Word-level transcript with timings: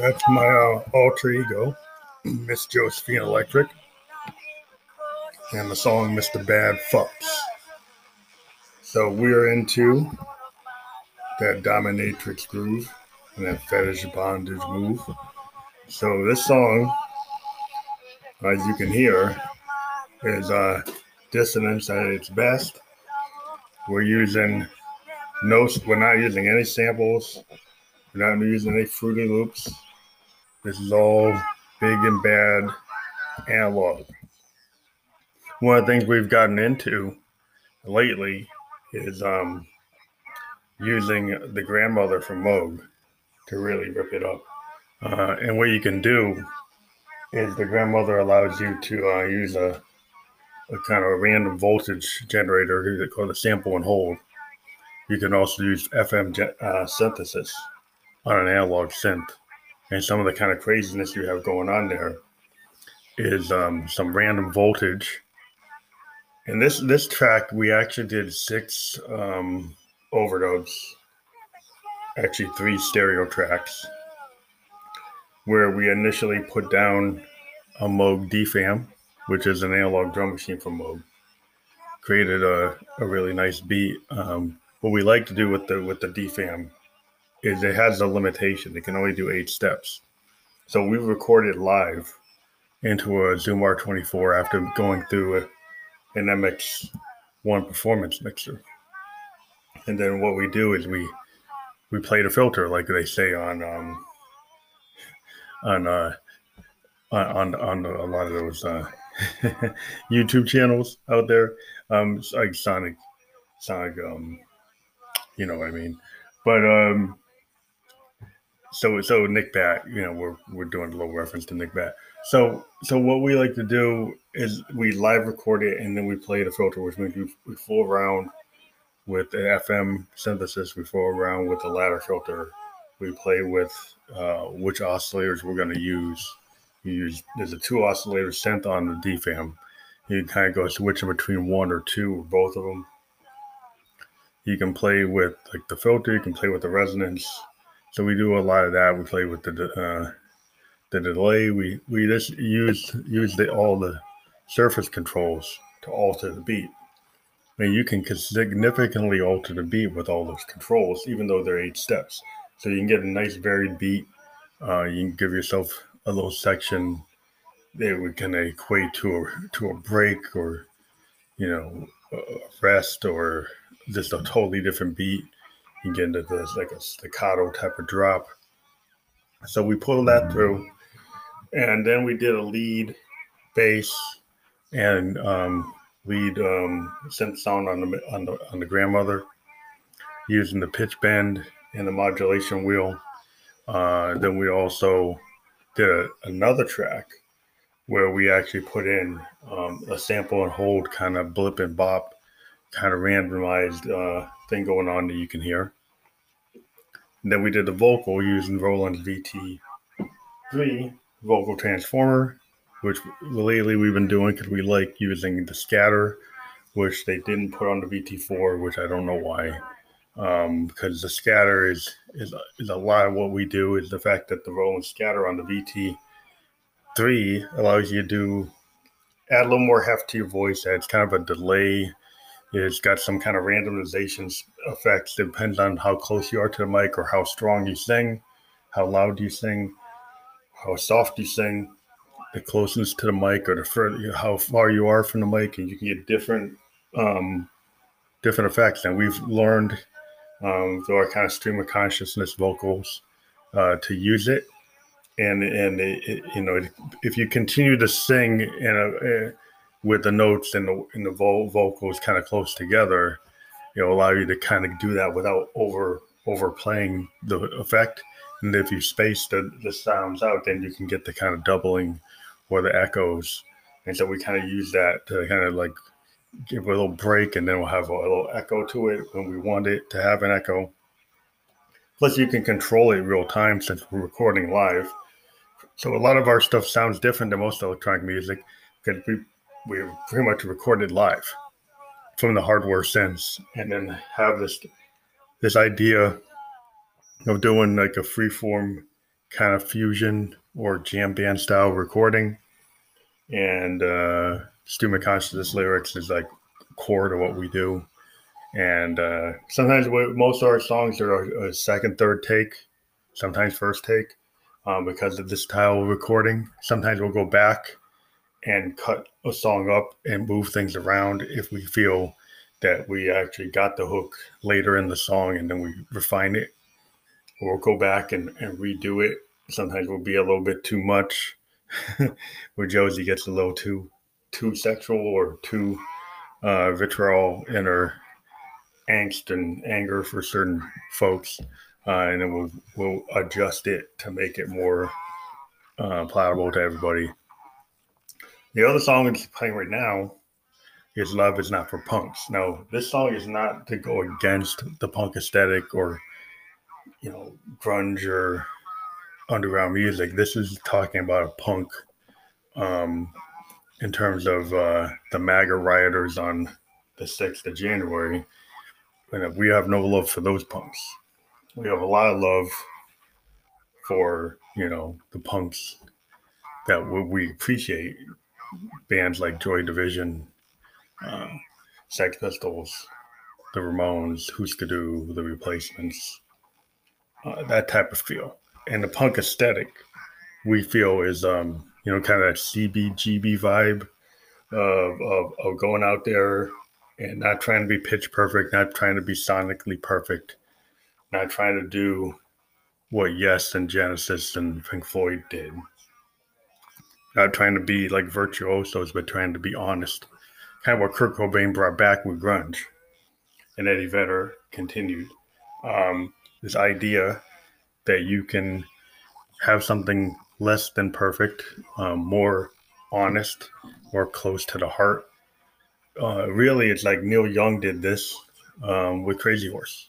That's 0.00 0.22
my 0.28 0.46
uh, 0.46 0.82
alter 0.94 1.30
ego, 1.30 1.76
Miss 2.24 2.66
Josephine 2.66 3.22
Electric, 3.22 3.68
and 5.52 5.70
the 5.70 5.76
song 5.76 6.16
Mr. 6.16 6.44
Bad 6.44 6.78
Fucks. 6.90 7.08
So 8.82 9.10
we're 9.10 9.52
into 9.52 10.10
that 11.40 11.62
dominatrix 11.62 12.46
groove 12.48 12.92
and 13.36 13.46
that 13.46 13.62
fetish 13.62 14.04
bondage 14.14 14.60
move. 14.68 15.00
So 15.88 16.24
this 16.26 16.46
song, 16.46 16.92
as 18.44 18.64
you 18.66 18.74
can 18.76 18.92
hear, 18.92 19.40
is 20.24 20.50
uh, 20.50 20.82
dissonance 21.30 21.90
at 21.90 22.06
its 22.06 22.28
best. 22.28 22.80
We're 23.88 24.02
using 24.02 24.66
no, 25.44 25.68
we're 25.86 25.96
not 25.96 26.22
using 26.22 26.48
any 26.48 26.64
samples. 26.64 27.42
We're 28.14 28.36
not 28.36 28.44
using 28.44 28.74
any 28.74 28.84
Fruity 28.84 29.28
Loops. 29.28 29.72
This 30.64 30.78
is 30.78 30.92
all 30.92 31.32
big 31.80 31.98
and 31.98 32.22
bad 32.22 32.68
analog. 33.48 34.04
One 35.60 35.78
of 35.78 35.86
the 35.86 35.92
things 35.92 36.04
we've 36.04 36.28
gotten 36.28 36.58
into 36.58 37.16
lately 37.84 38.48
is 38.92 39.22
um, 39.22 39.66
using 40.80 41.28
the 41.54 41.62
grandmother 41.62 42.20
from 42.20 42.44
Moog 42.44 42.80
to 43.48 43.58
really 43.58 43.90
rip 43.90 44.12
it 44.12 44.24
up. 44.24 44.42
Uh, 45.02 45.36
and 45.40 45.58
what 45.58 45.70
you 45.70 45.80
can 45.80 46.00
do 46.00 46.44
is 47.32 47.54
the 47.56 47.64
grandmother 47.64 48.18
allows 48.18 48.60
you 48.60 48.78
to 48.80 49.10
uh, 49.10 49.22
use 49.24 49.56
a, 49.56 49.82
a 50.70 50.78
kind 50.86 51.04
of 51.04 51.10
a 51.10 51.16
random 51.16 51.58
voltage 51.58 52.24
generator 52.28 53.08
called 53.14 53.30
a 53.30 53.34
sample 53.34 53.74
and 53.74 53.84
hold. 53.84 54.18
You 55.12 55.18
can 55.18 55.34
also 55.34 55.62
use 55.62 55.88
FM 55.88 56.40
uh, 56.62 56.86
synthesis 56.86 57.54
on 58.24 58.38
an 58.38 58.48
analog 58.48 58.88
synth. 58.88 59.28
And 59.90 60.02
some 60.02 60.18
of 60.18 60.24
the 60.24 60.32
kind 60.32 60.50
of 60.50 60.60
craziness 60.60 61.14
you 61.14 61.26
have 61.26 61.44
going 61.44 61.68
on 61.68 61.86
there 61.86 62.16
is 63.18 63.52
um, 63.52 63.86
some 63.86 64.16
random 64.16 64.50
voltage. 64.54 65.20
And 66.46 66.62
this 66.62 66.80
this 66.80 67.06
track, 67.06 67.52
we 67.52 67.70
actually 67.70 68.08
did 68.08 68.32
six 68.32 68.98
um, 69.06 69.76
overdubs, 70.14 70.70
actually 72.16 72.48
three 72.56 72.78
stereo 72.78 73.26
tracks, 73.26 73.84
where 75.44 75.72
we 75.72 75.90
initially 75.90 76.40
put 76.40 76.70
down 76.70 77.22
a 77.80 77.86
Moog 77.86 78.30
DFAM, 78.30 78.86
which 79.26 79.46
is 79.46 79.62
an 79.62 79.74
analog 79.74 80.14
drum 80.14 80.32
machine 80.32 80.58
from 80.58 80.78
Moog. 80.78 81.02
Created 82.00 82.42
a, 82.42 82.78
a 82.98 83.06
really 83.06 83.34
nice 83.34 83.60
beat. 83.60 83.98
Um, 84.08 84.58
what 84.82 84.90
we 84.90 85.02
like 85.02 85.24
to 85.26 85.34
do 85.34 85.48
with 85.48 85.66
the 85.66 85.82
with 85.82 86.00
the 86.00 86.08
DFAM 86.08 86.68
is 87.42 87.62
it 87.62 87.74
has 87.74 88.00
a 88.00 88.06
limitation. 88.06 88.76
It 88.76 88.84
can 88.84 88.96
only 88.96 89.14
do 89.14 89.30
eight 89.30 89.48
steps. 89.48 90.02
So 90.66 90.86
we 90.86 90.98
recorded 90.98 91.56
live 91.56 92.12
into 92.82 93.30
a 93.30 93.38
Zoom 93.38 93.60
R24 93.60 94.40
after 94.40 94.60
going 94.76 95.04
through 95.04 95.38
a, 95.38 95.40
an 96.18 96.26
MX1 96.26 97.68
performance 97.68 98.22
mixer. 98.22 98.62
And 99.86 99.98
then 99.98 100.20
what 100.20 100.36
we 100.36 100.48
do 100.48 100.74
is 100.74 100.86
we 100.86 101.08
we 101.90 102.00
play 102.00 102.22
the 102.22 102.30
filter 102.30 102.68
like 102.68 102.86
they 102.86 103.04
say 103.04 103.34
on 103.34 103.62
um, 103.62 104.04
on 105.62 105.86
uh, 105.86 106.14
on 107.12 107.54
on 107.54 107.86
a 107.86 108.04
lot 108.04 108.26
of 108.26 108.32
those 108.32 108.64
uh, 108.64 108.84
YouTube 110.10 110.48
channels 110.48 110.98
out 111.08 111.28
there, 111.28 111.54
um, 111.90 112.20
like 112.32 112.54
Sonic, 112.54 112.96
Sonic, 113.60 113.96
um, 114.04 114.40
you 115.36 115.46
know 115.46 115.58
what 115.58 115.68
I 115.68 115.72
mean. 115.72 115.98
But 116.44 116.64
um, 116.64 117.16
so 118.72 119.00
so 119.00 119.26
Nick 119.26 119.52
Batt, 119.52 119.84
you 119.88 120.02
know, 120.02 120.12
we're 120.12 120.36
we're 120.52 120.64
doing 120.64 120.92
a 120.92 120.96
little 120.96 121.12
reference 121.12 121.44
to 121.46 121.54
Nick 121.54 121.74
Batt. 121.74 121.94
So 122.24 122.64
so 122.82 122.98
what 122.98 123.22
we 123.22 123.34
like 123.34 123.54
to 123.54 123.62
do 123.62 124.14
is 124.34 124.62
we 124.74 124.92
live 124.92 125.26
record 125.26 125.62
it 125.62 125.78
and 125.78 125.96
then 125.96 126.06
we 126.06 126.16
play 126.16 126.42
the 126.42 126.50
filter, 126.50 126.82
which 126.82 126.98
means 126.98 127.14
we, 127.14 127.32
we 127.46 127.54
fool 127.54 127.84
around 127.84 128.30
with 129.06 129.30
the 129.30 129.60
FM 129.68 130.06
synthesis, 130.14 130.76
we 130.76 130.84
fool 130.84 131.06
around 131.06 131.48
with 131.48 131.60
the 131.60 131.68
ladder 131.68 132.00
filter, 132.00 132.50
we 132.98 133.12
play 133.12 133.42
with 133.42 133.72
uh, 134.14 134.44
which 134.44 134.80
oscillators 134.80 135.42
we're 135.42 135.56
going 135.56 135.72
to 135.72 135.80
use. 135.80 136.34
You 136.84 136.92
use 136.92 137.22
there's 137.36 137.52
a 137.52 137.58
two 137.58 137.84
oscillator 137.84 138.28
synth 138.28 138.66
on 138.66 138.86
the 138.86 138.94
DFAM. 138.94 139.54
You 140.08 140.24
kind 140.24 140.46
of 140.46 140.54
go 140.54 140.68
switching 140.68 141.08
between 141.08 141.46
one 141.46 141.70
or 141.70 141.80
two 141.80 142.14
or 142.14 142.24
both 142.24 142.56
of 142.56 142.64
them. 142.64 142.86
You 144.44 144.56
can 144.56 144.74
play 144.74 145.04
with 145.04 145.34
like 145.52 145.66
the 145.68 145.76
filter. 145.76 146.12
You 146.12 146.20
can 146.20 146.34
play 146.34 146.48
with 146.48 146.62
the 146.62 146.68
resonance 146.68 147.26
so 147.92 148.02
we 148.02 148.14
do 148.14 148.38
a 148.38 148.40
lot 148.40 148.64
of 148.64 148.72
that. 148.72 148.96
We 148.96 149.04
play 149.04 149.26
with 149.26 149.42
the 149.42 149.70
uh, 149.74 150.12
the 150.90 151.00
delay. 151.00 151.50
We 151.50 151.78
we 151.88 152.06
just 152.06 152.30
use 152.30 152.90
use 153.06 153.36
the, 153.36 153.50
all 153.50 153.78
the 153.78 154.00
surface 154.48 154.88
controls 154.88 155.58
to 155.82 155.90
alter 155.90 156.32
the 156.32 156.40
beat. 156.40 156.70
Mean, 157.58 157.74
you 157.74 157.84
can 157.84 158.02
significantly 158.16 159.20
alter 159.20 159.52
the 159.52 159.62
beat 159.62 159.88
with 159.88 160.08
all 160.08 160.24
those 160.24 160.44
controls, 160.48 161.04
even 161.06 161.26
though 161.26 161.44
they're 161.44 161.62
eight 161.62 161.76
steps. 161.76 162.20
So 162.58 162.70
you 162.70 162.78
can 162.78 162.86
get 162.86 163.00
a 163.00 163.06
nice 163.06 163.36
varied 163.36 163.76
beat. 163.76 164.06
Uh, 164.66 164.84
you 164.84 165.08
can 165.08 165.16
give 165.16 165.32
yourself 165.32 165.70
a 166.06 166.12
little 166.12 166.30
section 166.30 167.04
that 167.74 168.00
we 168.00 168.10
can 168.14 168.34
equate 168.34 168.94
to 168.94 169.16
a 169.16 169.48
to 169.58 169.68
a 169.68 169.74
break 169.74 170.34
or 170.34 170.66
you 171.36 171.48
know 171.48 171.86
rest 172.62 173.04
or 173.04 173.48
just 173.90 174.12
a 174.12 174.22
totally 174.22 174.62
different 174.62 174.96
beat 174.96 175.24
you 175.84 175.92
get 175.92 176.04
into 176.04 176.22
this 176.22 176.56
like 176.56 176.70
a 176.72 176.80
staccato 176.80 177.50
type 177.50 177.78
of 177.78 177.86
drop. 177.86 178.26
So 179.46 179.62
we 179.62 179.74
pulled 179.74 180.06
that 180.08 180.30
through, 180.30 180.68
and 181.52 181.84
then 181.84 182.04
we 182.04 182.16
did 182.16 182.34
a 182.34 182.42
lead 182.42 182.94
bass 183.56 183.92
and 184.72 185.18
um, 185.18 185.74
lead 186.06 186.38
um, 186.38 186.96
synth 187.08 187.38
sound 187.38 187.68
on 187.68 187.80
the 187.80 188.00
on 188.12 188.24
the 188.24 188.38
on 188.52 188.60
the 188.60 188.66
grandmother 188.66 189.24
using 190.28 190.60
the 190.60 190.68
pitch 190.68 190.94
bend 191.00 191.44
and 191.74 191.86
the 191.86 191.92
modulation 191.92 192.64
wheel. 192.64 192.98
Uh, 193.66 194.16
then 194.18 194.38
we 194.38 194.48
also 194.48 195.18
did 195.76 195.88
a, 195.88 196.08
another 196.24 196.64
track 196.64 197.08
where 197.86 198.10
we 198.10 198.30
actually 198.30 198.60
put 198.60 198.86
in 198.86 199.20
um, 199.50 199.82
a 199.90 199.98
sample 199.98 200.44
and 200.44 200.52
hold 200.52 200.90
kind 200.90 201.16
of 201.16 201.34
blip 201.34 201.58
and 201.58 201.76
bop 201.76 202.14
kind 202.72 202.92
of 202.92 203.00
randomized 203.00 203.88
uh, 203.90 204.28
thing 204.48 204.64
going 204.64 204.88
on 204.88 205.06
that 205.06 205.14
you 205.14 205.28
can 205.28 205.40
hear. 205.40 205.72
And 207.22 207.30
then 207.30 207.42
we 207.42 207.50
did 207.50 207.66
the 207.66 207.72
vocal 207.72 208.22
using 208.22 208.58
Roland's 208.58 209.00
VT3 209.06 210.92
vocal 211.22 211.56
transformer, 211.56 212.38
which 212.80 212.98
lately 213.22 213.76
we've 213.76 213.94
been 213.94 214.08
doing 214.08 214.34
because 214.34 214.48
we 214.48 214.60
like 214.62 215.00
using 215.00 215.46
the 215.46 215.54
scatter, 215.54 216.18
which 216.74 217.04
they 217.04 217.18
didn't 217.18 217.52
put 217.52 217.68
on 217.68 217.80
the 217.80 217.86
VT4, 217.86 218.60
which 218.60 218.78
I 218.78 218.88
don't 218.88 219.06
know 219.06 219.18
why. 219.18 219.52
Um, 220.16 220.66
because 220.66 221.00
the 221.00 221.08
scatter 221.08 221.70
is, 221.70 221.88
is 222.14 222.34
is 222.58 222.68
a 222.68 222.76
lot 222.76 223.06
of 223.06 223.14
what 223.14 223.30
we 223.30 223.46
do 223.46 223.76
is 223.76 223.88
the 223.88 223.98
fact 223.98 224.28
that 224.28 224.44
the 224.44 224.52
Roland 224.52 224.84
scatter 224.84 225.26
on 225.26 225.38
the 225.38 225.96
VT3 226.98 227.58
allows 227.58 227.90
you 227.90 228.06
to 228.06 228.50
add 229.30 229.42
a 229.42 229.48
little 229.48 229.58
more 229.58 229.80
heft 229.82 230.10
to 230.10 230.18
your 230.18 230.26
voice, 230.26 230.66
adds 230.66 230.86
kind 230.86 231.04
of 231.04 231.18
a 231.18 231.24
delay 231.24 231.90
it's 232.52 232.80
got 232.80 233.00
some 233.00 233.18
kind 233.18 233.36
of 233.36 233.44
randomization 233.44 234.32
effects. 234.66 235.18
It 235.18 235.26
depends 235.26 235.58
on 235.58 235.76
how 235.76 235.96
close 235.96 236.32
you 236.32 236.40
are 236.40 236.48
to 236.50 236.62
the 236.62 236.66
mic 236.66 236.98
or 236.98 237.04
how 237.04 237.24
strong 237.24 237.66
you 237.66 237.74
sing, 237.74 238.22
how 238.70 238.86
loud 238.86 239.20
you 239.20 239.30
sing, 239.30 239.74
how 240.52 240.76
soft 240.76 241.18
you 241.18 241.24
sing, 241.24 241.72
the 242.34 242.40
closeness 242.40 242.94
to 242.94 243.06
the 243.06 243.12
mic 243.12 243.48
or 243.48 243.56
the 243.56 243.64
further, 243.64 244.12
how 244.12 244.36
far 244.36 244.70
you 244.70 244.86
are 244.86 245.04
from 245.04 245.20
the 245.20 245.26
mic, 245.26 245.58
and 245.58 245.68
you 245.68 245.76
can 245.76 245.88
get 245.88 246.06
different 246.06 246.56
um, 246.96 247.48
different 248.22 248.50
effects. 248.50 248.84
And 248.84 248.96
we've 248.96 249.18
learned 249.22 249.72
um, 250.42 250.82
through 250.84 250.96
our 250.96 251.10
kind 251.10 251.26
of 251.26 251.32
stream 251.32 251.58
of 251.58 251.66
consciousness 251.66 252.34
vocals 252.34 253.02
uh, 253.54 253.76
to 253.82 253.94
use 253.94 254.28
it. 254.28 254.46
And 255.18 255.42
and 255.42 255.80
it, 255.80 256.08
it, 256.08 256.24
you 256.34 256.42
know 256.42 256.60
if 257.02 257.16
you 257.16 257.28
continue 257.28 257.76
to 257.76 257.88
sing 257.88 258.40
in 258.40 258.76
a, 258.76 259.26
a 259.28 259.32
with 259.84 260.02
the 260.02 260.12
notes 260.12 260.54
and 260.54 260.68
the 260.68 260.86
and 260.94 261.06
the 261.06 261.10
vo- 261.10 261.48
vocals 261.48 262.00
kind 262.00 262.18
of 262.18 262.24
close 262.24 262.54
together, 262.54 263.18
you 263.74 263.82
know, 263.82 263.92
allow 263.92 264.10
you 264.10 264.26
to 264.26 264.36
kind 264.36 264.64
of 264.64 264.78
do 264.78 264.94
that 264.94 265.14
without 265.14 265.48
over 265.54 266.00
overplaying 266.26 267.08
the 267.24 267.38
effect. 267.58 268.02
And 268.42 268.54
if 268.54 268.70
you 268.70 268.80
space 268.80 269.26
the, 269.28 269.50
the 269.62 269.72
sounds 269.72 270.22
out, 270.22 270.44
then 270.44 270.62
you 270.62 270.72
can 270.72 270.86
get 270.86 271.04
the 271.04 271.12
kind 271.12 271.34
of 271.34 271.44
doubling 271.44 272.00
or 272.48 272.62
the 272.62 272.74
echoes. 272.74 273.44
And 273.86 273.96
so 273.96 274.04
we 274.06 274.18
kind 274.18 274.42
of 274.42 274.48
use 274.48 274.70
that 274.72 275.06
to 275.06 275.26
kind 275.28 275.44
of 275.44 275.54
like 275.54 275.72
give 276.48 276.64
a 276.64 276.68
little 276.68 276.88
break 276.88 277.36
and 277.36 277.46
then 277.46 277.58
we'll 277.58 277.68
have 277.68 277.88
a 277.88 277.98
little 277.98 278.28
echo 278.32 278.64
to 278.66 278.88
it 278.88 279.04
when 279.12 279.28
we 279.28 279.38
want 279.38 279.66
it 279.66 279.88
to 279.90 280.02
have 280.02 280.22
an 280.22 280.30
echo. 280.30 280.72
Plus, 281.98 282.18
you 282.18 282.26
can 282.26 282.44
control 282.44 282.92
it 282.92 283.00
real 283.00 283.24
time 283.24 283.60
since 283.60 283.84
we're 283.90 284.00
recording 284.00 284.50
live. 284.50 284.92
So 285.76 285.94
a 285.94 285.98
lot 285.98 286.16
of 286.16 286.26
our 286.26 286.40
stuff 286.40 286.66
sounds 286.66 286.98
different 286.98 287.30
than 287.30 287.40
most 287.40 287.62
electronic 287.62 288.02
music 288.02 288.42
because 288.82 289.02
we 289.06 289.20
we 289.66 289.78
pretty 290.08 290.28
much 290.28 290.44
recorded 290.44 290.90
live 290.90 291.24
from 292.18 292.34
the 292.34 292.42
hardware 292.42 292.82
synths 292.82 293.40
and 293.56 293.70
then 293.70 293.98
have 294.16 294.38
this 294.38 294.58
this 295.40 295.56
idea 295.56 296.18
of 297.26 297.40
doing 297.40 297.76
like 297.76 297.96
a 297.96 298.00
freeform 298.00 298.84
kind 299.30 299.54
of 299.54 299.68
fusion 299.68 300.34
or 300.56 300.78
jam 300.78 301.14
band 301.14 301.40
style 301.40 301.70
recording. 301.70 302.36
And 303.30 303.82
uh, 303.82 304.38
of 304.82 305.00
Consciousness 305.02 305.54
lyrics 305.54 305.96
is 305.96 306.10
like 306.10 306.28
core 306.76 307.08
to 307.08 307.16
what 307.16 307.36
we 307.36 307.48
do. 307.48 307.84
And 308.54 308.98
uh, 308.98 309.32
sometimes 309.48 309.88
we, 309.88 310.12
most 310.12 310.42
of 310.42 310.48
our 310.48 310.60
songs 310.60 311.00
are 311.00 311.46
a 311.46 311.54
second, 311.54 311.96
third 311.96 312.22
take, 312.22 312.54
sometimes 313.14 313.56
first 313.56 313.84
take, 313.84 314.14
um, 314.66 314.84
because 314.84 315.18
of 315.18 315.28
this 315.28 315.44
style 315.44 315.82
of 315.82 315.88
recording. 315.88 316.48
Sometimes 316.60 317.00
we'll 317.00 317.12
go 317.12 317.24
back 317.24 317.76
and 318.44 318.76
cut 318.76 319.08
a 319.24 319.32
song 319.32 319.70
up 319.70 319.94
and 320.04 320.28
move 320.28 320.48
things 320.48 320.76
around 320.76 321.22
if 321.22 321.52
we 321.52 321.64
feel 321.64 322.14
that 322.60 322.88
we 322.88 323.10
actually 323.10 323.50
got 323.50 323.76
the 323.76 323.86
hook 323.86 324.14
later 324.42 324.76
in 324.76 324.88
the 324.88 324.96
song 324.96 325.36
and 325.36 325.50
then 325.50 325.60
we 325.60 325.74
refine 325.92 326.34
it. 326.36 326.48
We'll 327.40 327.58
go 327.58 327.78
back 327.78 328.12
and, 328.12 328.30
and 328.38 328.58
redo 328.58 329.04
it. 329.04 329.18
Sometimes 329.50 329.88
we'll 329.88 329.98
be 329.98 330.16
a 330.16 330.22
little 330.22 330.42
bit 330.42 330.64
too 330.64 330.82
much, 330.82 331.36
where 332.54 332.66
Josie 332.66 333.04
gets 333.04 333.26
a 333.26 333.32
little 333.32 333.52
too 333.52 333.90
too 334.30 334.54
sexual 334.54 334.98
or 334.98 335.38
too 335.42 335.78
uh, 336.42 336.72
vitriol 336.72 337.44
in 337.48 337.66
her 337.66 337.94
angst 338.88 339.30
and 339.30 339.64
anger 339.66 340.02
for 340.02 340.22
certain 340.22 340.62
folks, 340.92 341.40
uh, 341.86 342.08
and 342.08 342.22
then 342.22 342.32
we'll 342.32 342.50
we'll 342.76 343.02
adjust 343.16 343.66
it 343.66 343.86
to 343.98 344.10
make 344.10 344.38
it 344.38 344.48
more 344.48 344.90
uh, 345.78 346.06
to 346.06 346.60
everybody. 346.60 347.10
The 348.54 348.68
other 348.68 348.80
song 348.80 349.06
that's 349.06 349.26
playing 349.26 349.54
right 349.54 349.68
now 349.68 350.14
is 350.94 351.14
"Love 351.14 351.38
Is 351.38 351.50
Not 351.50 351.70
for 351.70 351.78
Punks." 351.78 352.28
Now, 352.30 352.64
this 352.70 352.90
song 352.90 353.14
is 353.14 353.26
not 353.26 353.66
to 353.68 353.76
go 353.76 354.02
against 354.02 354.62
the 354.80 354.88
punk 354.88 355.16
aesthetic 355.16 355.74
or 355.74 356.00
you 357.00 357.10
know 357.10 357.36
grunge 357.58 358.06
or 358.06 358.46
underground 359.28 359.74
music. 359.74 360.14
This 360.14 360.36
is 360.36 360.58
talking 360.64 361.00
about 361.00 361.24
a 361.24 361.42
punk 361.42 361.68
um, 362.56 363.12
in 363.80 363.90
terms 363.92 364.26
of 364.26 364.52
uh, 364.52 364.88
the 365.10 365.18
MAGA 365.18 365.54
rioters 365.54 366.18
on 366.18 366.48
the 366.98 367.04
6th 367.04 367.46
of 367.46 367.56
January 367.56 368.24
and 369.12 369.36
we 369.36 369.48
have 369.48 369.68
no 369.68 369.84
love 369.84 370.08
for 370.08 370.20
those 370.20 370.44
punks. 370.44 370.78
We 371.54 371.68
have 371.68 371.80
a 371.80 371.86
lot 371.86 372.14
of 372.14 372.20
love 372.20 372.48
for 373.86 374.38
you 374.56 374.68
know 374.68 374.98
the 375.12 375.18
punks 375.20 375.76
that 376.66 376.80
we 376.80 377.30
appreciate. 377.30 377.96
Bands 378.88 379.20
like 379.20 379.40
Joy 379.40 379.62
Division, 379.62 380.26
uh, 381.04 381.28
Sex 381.88 382.16
Pistols, 382.18 382.86
the 383.54 383.60
Ramones, 383.60 384.30
Husker 384.36 384.66
Du, 384.66 385.12
the 385.14 385.22
Replacements, 385.22 386.20
uh, 387.24 387.42
that 387.44 387.68
type 387.68 387.92
of 387.92 387.98
feel. 387.98 388.36
And 388.68 388.82
the 388.82 388.88
punk 388.88 389.18
aesthetic, 389.18 389.68
we 390.46 390.62
feel 390.62 391.02
is 391.02 391.24
um, 391.24 391.70
you 391.84 391.92
know 391.92 392.00
kind 392.00 392.22
of 392.22 392.34
that 392.34 392.40
CBGB 392.40 393.38
vibe 393.38 393.88
of, 394.52 395.00
of, 395.00 395.32
of 395.44 395.58
going 395.58 395.82
out 395.82 396.04
there 396.04 396.50
and 396.98 397.20
not 397.20 397.40
trying 397.40 397.62
to 397.62 397.68
be 397.68 397.78
pitch 397.78 398.12
perfect, 398.12 398.52
not 398.52 398.74
trying 398.74 398.96
to 398.96 399.02
be 399.02 399.14
sonically 399.14 399.80
perfect, 399.80 400.36
not 401.12 401.30
trying 401.30 401.60
to 401.60 401.66
do 401.66 402.14
what 402.90 403.16
Yes 403.16 403.54
and 403.54 403.68
Genesis 403.68 404.36
and 404.36 404.64
Pink 404.64 404.84
Floyd 404.84 405.24
did. 405.30 405.52
Not 407.14 407.32
trying 407.32 407.54
to 407.54 407.60
be 407.60 407.88
like 407.88 408.06
virtuosos, 408.06 408.92
but 408.92 409.06
trying 409.06 409.32
to 409.32 409.38
be 409.38 409.54
honest. 409.54 410.06
Kind 410.64 410.76
of 410.76 410.80
what 410.80 410.96
Kurt 410.96 411.16
Cobain 411.16 411.52
brought 411.52 411.76
back 411.76 412.04
with 412.04 412.20
grunge. 412.20 412.58
And 413.58 413.68
Eddie 413.68 413.86
Vedder 413.86 414.34
continued. 414.50 415.08
Um, 415.64 416.14
this 416.42 416.56
idea 416.56 417.22
that 417.84 418.02
you 418.02 418.24
can 418.24 418.64
have 419.42 419.62
something 419.62 420.16
less 420.38 420.70
than 420.70 420.92
perfect, 420.92 421.42
um, 421.78 421.98
more 421.98 422.50
honest, 422.90 423.50
more 423.92 424.06
close 424.06 424.44
to 424.46 424.58
the 424.58 424.68
heart, 424.68 425.04
uh, 426.00 426.30
really, 426.30 426.70
it's 426.70 426.84
like 426.84 427.02
Neil 427.02 427.26
Young 427.26 427.60
did 427.60 427.82
this 427.82 428.18
um, 428.62 429.04
with 429.04 429.18
Crazy 429.18 429.50
Horse. 429.50 429.88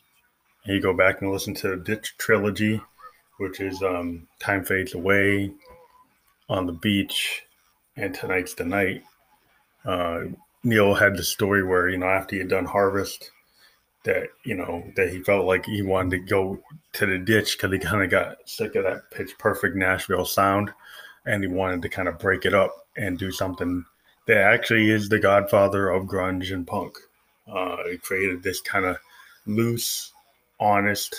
And 0.66 0.76
you 0.76 0.82
go 0.82 0.94
back 0.94 1.22
and 1.22 1.32
listen 1.32 1.54
to 1.56 1.70
the 1.70 1.78
Ditch 1.78 2.16
trilogy, 2.18 2.82
which 3.38 3.60
is 3.60 3.82
um, 3.82 4.28
Time 4.40 4.66
Fades 4.66 4.94
Away, 4.94 5.52
On 6.50 6.66
the 6.66 6.74
Beach, 6.74 7.44
and 7.96 8.14
Tonight's 8.14 8.54
the 8.54 8.66
Night. 8.66 9.04
Uh, 9.86 10.26
Neil 10.64 10.94
had 10.94 11.18
the 11.18 11.24
story 11.24 11.64
where, 11.64 11.90
you 11.90 11.98
know, 11.98 12.08
after 12.08 12.36
he 12.36 12.40
had 12.40 12.50
done 12.50 12.66
Harvest, 12.66 13.32
that, 14.04 14.28
you 14.44 14.56
know, 14.56 14.84
that 14.96 15.10
he 15.10 15.20
felt 15.20 15.46
like 15.46 15.66
he 15.66 15.82
wanted 15.82 16.12
to 16.12 16.20
go 16.20 16.60
to 16.94 17.06
the 17.06 17.18
ditch 17.18 17.58
because 17.58 17.72
he 17.72 17.80
kind 17.80 18.04
of 18.04 18.10
got 18.10 18.38
sick 18.46 18.76
of 18.76 18.84
that 18.84 19.10
pitch 19.12 19.38
perfect 19.38 19.76
Nashville 19.76 20.26
sound 20.26 20.72
and 21.26 21.44
he 21.44 21.48
wanted 21.48 21.82
to 21.82 21.90
kind 21.90 22.08
of 22.08 22.20
break 22.20 22.46
it 22.46 22.54
up 22.54 22.76
and 22.98 23.18
do 23.18 23.32
something 23.32 23.86
that 24.28 24.38
actually 24.38 24.90
is 24.90 25.10
the 25.10 25.20
godfather 25.20 25.90
of 25.90 26.04
grunge 26.04 26.54
and 26.54 26.68
punk. 26.68 26.98
Uh, 27.48 27.78
he 27.90 27.98
created 27.98 28.44
this 28.44 28.62
kind 28.62 28.86
of 28.86 28.98
loose, 29.46 30.12
honest, 30.60 31.16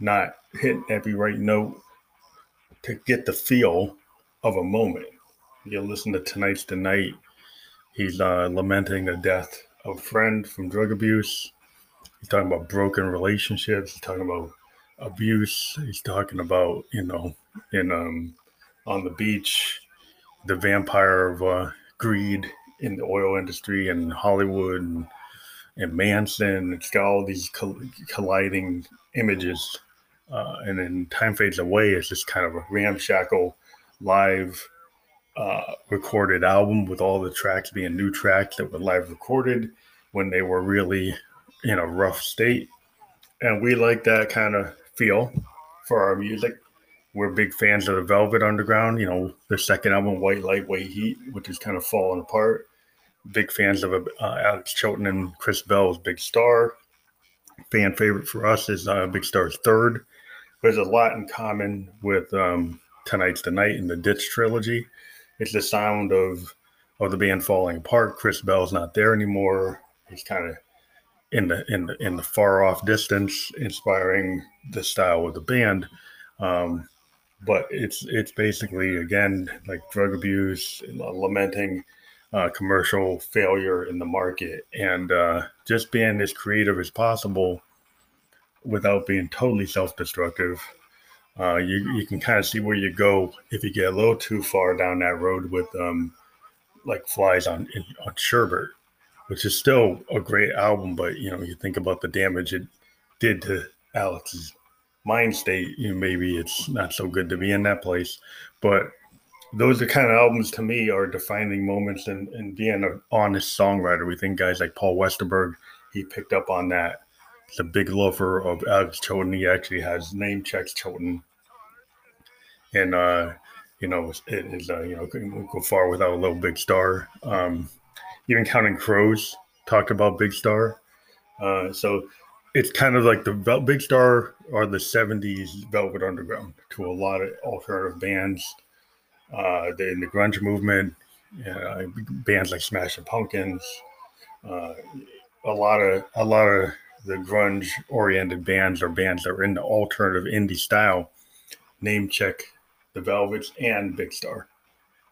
not 0.00 0.34
hitting 0.54 0.84
every 0.90 1.14
right 1.14 1.38
note 1.38 1.80
to 2.82 2.94
get 3.06 3.26
the 3.26 3.32
feel 3.32 3.96
of 4.46 4.56
a 4.56 4.62
moment. 4.62 5.06
You 5.64 5.80
listen 5.80 6.12
to 6.12 6.20
Tonight's 6.20 6.64
the 6.64 6.76
Night, 6.76 7.14
he's 7.94 8.20
uh, 8.20 8.48
lamenting 8.52 9.04
the 9.04 9.16
death 9.16 9.60
of 9.84 9.98
a 9.98 10.00
friend 10.00 10.46
from 10.46 10.68
drug 10.68 10.92
abuse. 10.92 11.52
He's 12.20 12.28
talking 12.28 12.46
about 12.46 12.68
broken 12.68 13.06
relationships. 13.06 13.92
He's 13.92 14.00
talking 14.00 14.22
about 14.22 14.50
abuse. 15.00 15.76
He's 15.84 16.00
talking 16.00 16.38
about, 16.38 16.84
you 16.92 17.02
know, 17.02 17.34
in 17.72 17.90
um, 17.90 18.36
on 18.86 19.02
the 19.02 19.10
beach, 19.10 19.80
the 20.46 20.54
vampire 20.54 21.28
of 21.28 21.42
uh, 21.42 21.70
greed 21.98 22.46
in 22.80 22.94
the 22.96 23.02
oil 23.02 23.36
industry 23.36 23.88
and 23.88 24.12
Hollywood 24.12 24.80
and, 24.80 25.06
and 25.76 25.92
Manson. 25.92 26.72
It's 26.72 26.90
got 26.90 27.04
all 27.04 27.26
these 27.26 27.50
colliding 28.08 28.86
images. 29.16 29.76
Uh, 30.30 30.56
and 30.64 30.78
then 30.78 31.08
Time 31.10 31.34
Fades 31.34 31.58
Away 31.58 31.90
is 31.90 32.08
just 32.08 32.28
kind 32.28 32.46
of 32.46 32.54
a 32.54 32.64
ramshackle 32.70 33.56
live 34.00 34.66
uh, 35.36 35.72
recorded 35.90 36.44
album 36.44 36.86
with 36.86 37.00
all 37.00 37.20
the 37.20 37.30
tracks 37.30 37.70
being 37.70 37.96
new 37.96 38.10
tracks 38.10 38.56
that 38.56 38.72
were 38.72 38.78
live 38.78 39.10
recorded 39.10 39.70
when 40.12 40.30
they 40.30 40.42
were 40.42 40.62
really 40.62 41.14
in 41.64 41.78
a 41.78 41.86
rough 41.86 42.20
state. 42.20 42.68
And 43.42 43.62
we 43.62 43.74
like 43.74 44.04
that 44.04 44.30
kind 44.30 44.54
of 44.54 44.74
feel 44.96 45.32
for 45.86 46.02
our 46.02 46.16
music 46.16 46.54
we're 47.16 47.30
big 47.30 47.54
fans 47.54 47.88
of 47.88 47.96
the 47.96 48.02
Velvet 48.02 48.42
Underground. 48.42 49.00
You 49.00 49.06
know, 49.06 49.32
their 49.48 49.58
second 49.58 49.94
album, 49.94 50.20
White 50.20 50.42
Light, 50.42 50.68
White 50.68 50.86
Heat, 50.86 51.16
which 51.32 51.48
is 51.48 51.58
kind 51.58 51.76
of 51.76 51.84
falling 51.84 52.20
apart. 52.20 52.66
Big 53.32 53.50
fans 53.50 53.82
of 53.82 53.92
uh, 53.94 54.38
Alex 54.44 54.74
Chilton 54.74 55.06
and 55.06 55.36
Chris 55.38 55.62
Bell's 55.62 55.98
Big 55.98 56.20
Star. 56.20 56.74
Fan 57.72 57.96
favorite 57.96 58.28
for 58.28 58.44
us 58.46 58.68
is 58.68 58.86
uh, 58.86 59.06
Big 59.06 59.24
Star's 59.24 59.56
Third. 59.64 60.04
There's 60.62 60.76
a 60.76 60.82
lot 60.82 61.14
in 61.14 61.26
common 61.26 61.90
with 62.02 62.32
um, 62.34 62.78
Tonight's 63.06 63.42
the 63.42 63.50
Night 63.50 63.76
and 63.76 63.88
the 63.88 63.96
Ditch 63.96 64.28
trilogy. 64.30 64.86
It's 65.38 65.52
the 65.52 65.62
sound 65.62 66.12
of 66.12 66.54
of 67.00 67.10
the 67.10 67.16
band 67.16 67.44
falling 67.44 67.76
apart. 67.78 68.16
Chris 68.16 68.40
Bell's 68.40 68.72
not 68.72 68.94
there 68.94 69.14
anymore. 69.14 69.82
He's 70.08 70.24
kind 70.24 70.48
of 70.48 70.56
in 71.32 71.48
the 71.48 71.64
in 71.68 71.86
the 71.86 71.96
in 72.02 72.16
the 72.16 72.22
far 72.22 72.64
off 72.64 72.84
distance, 72.86 73.50
inspiring 73.58 74.42
the 74.70 74.82
style 74.82 75.26
of 75.26 75.34
the 75.34 75.40
band. 75.40 75.86
Um, 76.40 76.88
but 77.46 77.66
it's 77.70 78.04
it's 78.08 78.32
basically 78.32 78.96
again 78.96 79.48
like 79.66 79.80
drug 79.90 80.14
abuse, 80.14 80.82
lamenting 80.88 81.84
uh, 82.32 82.48
commercial 82.50 83.20
failure 83.20 83.84
in 83.84 83.98
the 83.98 84.04
market, 84.04 84.66
and 84.72 85.12
uh, 85.12 85.42
just 85.66 85.92
being 85.92 86.20
as 86.20 86.32
creative 86.32 86.78
as 86.78 86.90
possible 86.90 87.62
without 88.64 89.06
being 89.06 89.28
totally 89.28 89.66
self-destructive. 89.66 90.60
Uh, 91.38 91.56
you 91.56 91.92
you 91.92 92.06
can 92.06 92.18
kind 92.18 92.38
of 92.38 92.46
see 92.46 92.60
where 92.60 92.76
you 92.76 92.92
go 92.92 93.32
if 93.50 93.62
you 93.62 93.72
get 93.72 93.92
a 93.92 93.96
little 93.96 94.16
too 94.16 94.42
far 94.42 94.74
down 94.74 95.00
that 95.00 95.20
road 95.20 95.50
with 95.50 95.68
um, 95.78 96.12
like 96.84 97.06
flies 97.06 97.46
on 97.46 97.68
on 98.06 98.12
Sherbert, 98.14 98.68
which 99.26 99.44
is 99.44 99.58
still 99.58 100.00
a 100.10 100.20
great 100.20 100.52
album, 100.52 100.96
but 100.96 101.18
you 101.18 101.30
know 101.30 101.42
you 101.42 101.54
think 101.54 101.76
about 101.76 102.00
the 102.00 102.08
damage 102.08 102.54
it 102.54 102.66
did 103.18 103.42
to 103.42 103.64
Alex's 103.94 104.54
mind 105.06 105.34
state, 105.34 105.78
you 105.78 105.88
know, 105.88 105.94
maybe 105.94 106.36
it's 106.36 106.68
not 106.68 106.92
so 106.92 107.06
good 107.06 107.28
to 107.28 107.36
be 107.36 107.52
in 107.52 107.62
that 107.62 107.80
place. 107.80 108.18
But 108.60 108.88
those 109.52 109.80
are 109.80 109.86
kind 109.86 110.06
of 110.06 110.16
albums 110.16 110.50
to 110.52 110.62
me 110.62 110.90
are 110.90 111.06
defining 111.06 111.64
moments 111.64 112.08
in, 112.08 112.28
in 112.34 112.52
being 112.54 112.84
an 112.84 113.00
honest 113.12 113.58
songwriter. 113.58 114.06
We 114.06 114.16
think 114.16 114.38
guys 114.38 114.60
like 114.60 114.74
Paul 114.74 114.98
Westerberg, 114.98 115.54
he 115.92 116.04
picked 116.04 116.32
up 116.32 116.50
on 116.50 116.68
that. 116.70 117.02
A 117.58 117.64
big 117.64 117.88
lover 117.88 118.40
of 118.40 118.62
Alex 118.68 119.00
Chilton. 119.00 119.32
He 119.32 119.46
actually 119.46 119.80
has 119.80 120.12
name 120.12 120.42
checks 120.42 120.74
Chilton. 120.74 121.22
And, 122.74 122.94
uh, 122.94 123.32
you 123.80 123.88
know, 123.88 124.12
it 124.26 124.46
is, 124.46 124.68
uh, 124.68 124.82
you 124.82 124.96
know, 124.96 125.06
go 125.06 125.60
far 125.60 125.88
without 125.88 126.10
a 126.10 126.16
little 126.16 126.36
big 126.36 126.58
star. 126.58 127.08
Um, 127.22 127.70
even 128.28 128.44
Counting 128.44 128.76
Crows 128.76 129.36
talked 129.66 129.90
about 129.90 130.18
Big 130.18 130.32
Star. 130.32 130.80
Uh, 131.40 131.72
so 131.72 132.08
it's 132.54 132.70
kind 132.72 132.96
of 132.96 133.04
like 133.04 133.24
the 133.24 133.32
Vel- 133.32 133.60
Big 133.60 133.80
Star 133.80 134.34
or 134.50 134.66
the 134.66 134.78
'70s 134.78 135.70
Velvet 135.70 136.02
Underground 136.02 136.54
to 136.70 136.86
a 136.86 136.92
lot 136.92 137.20
of 137.20 137.30
alternative 137.44 138.00
bands. 138.00 138.42
Uh, 139.32 139.72
the, 139.76 139.90
in 139.90 140.00
the 140.00 140.06
grunge 140.06 140.40
movement, 140.40 140.94
uh, 141.50 141.82
bands 142.24 142.52
like 142.52 142.60
Smashing 142.60 143.04
Pumpkins, 143.04 143.62
uh, 144.48 144.72
a 145.44 145.52
lot 145.52 145.80
of 145.80 146.04
a 146.14 146.24
lot 146.24 146.46
of 146.46 146.70
the 147.06 147.16
grunge 147.16 147.68
oriented 147.88 148.44
bands 148.44 148.82
or 148.82 148.88
bands 148.88 149.22
that 149.22 149.30
are 149.30 149.44
in 149.44 149.54
the 149.54 149.62
alternative 149.62 150.24
indie 150.24 150.58
style. 150.58 151.10
Name 151.80 152.08
check 152.08 152.42
the 152.94 153.00
Velvets 153.00 153.52
and 153.60 153.96
Big 153.96 154.12
Star, 154.12 154.48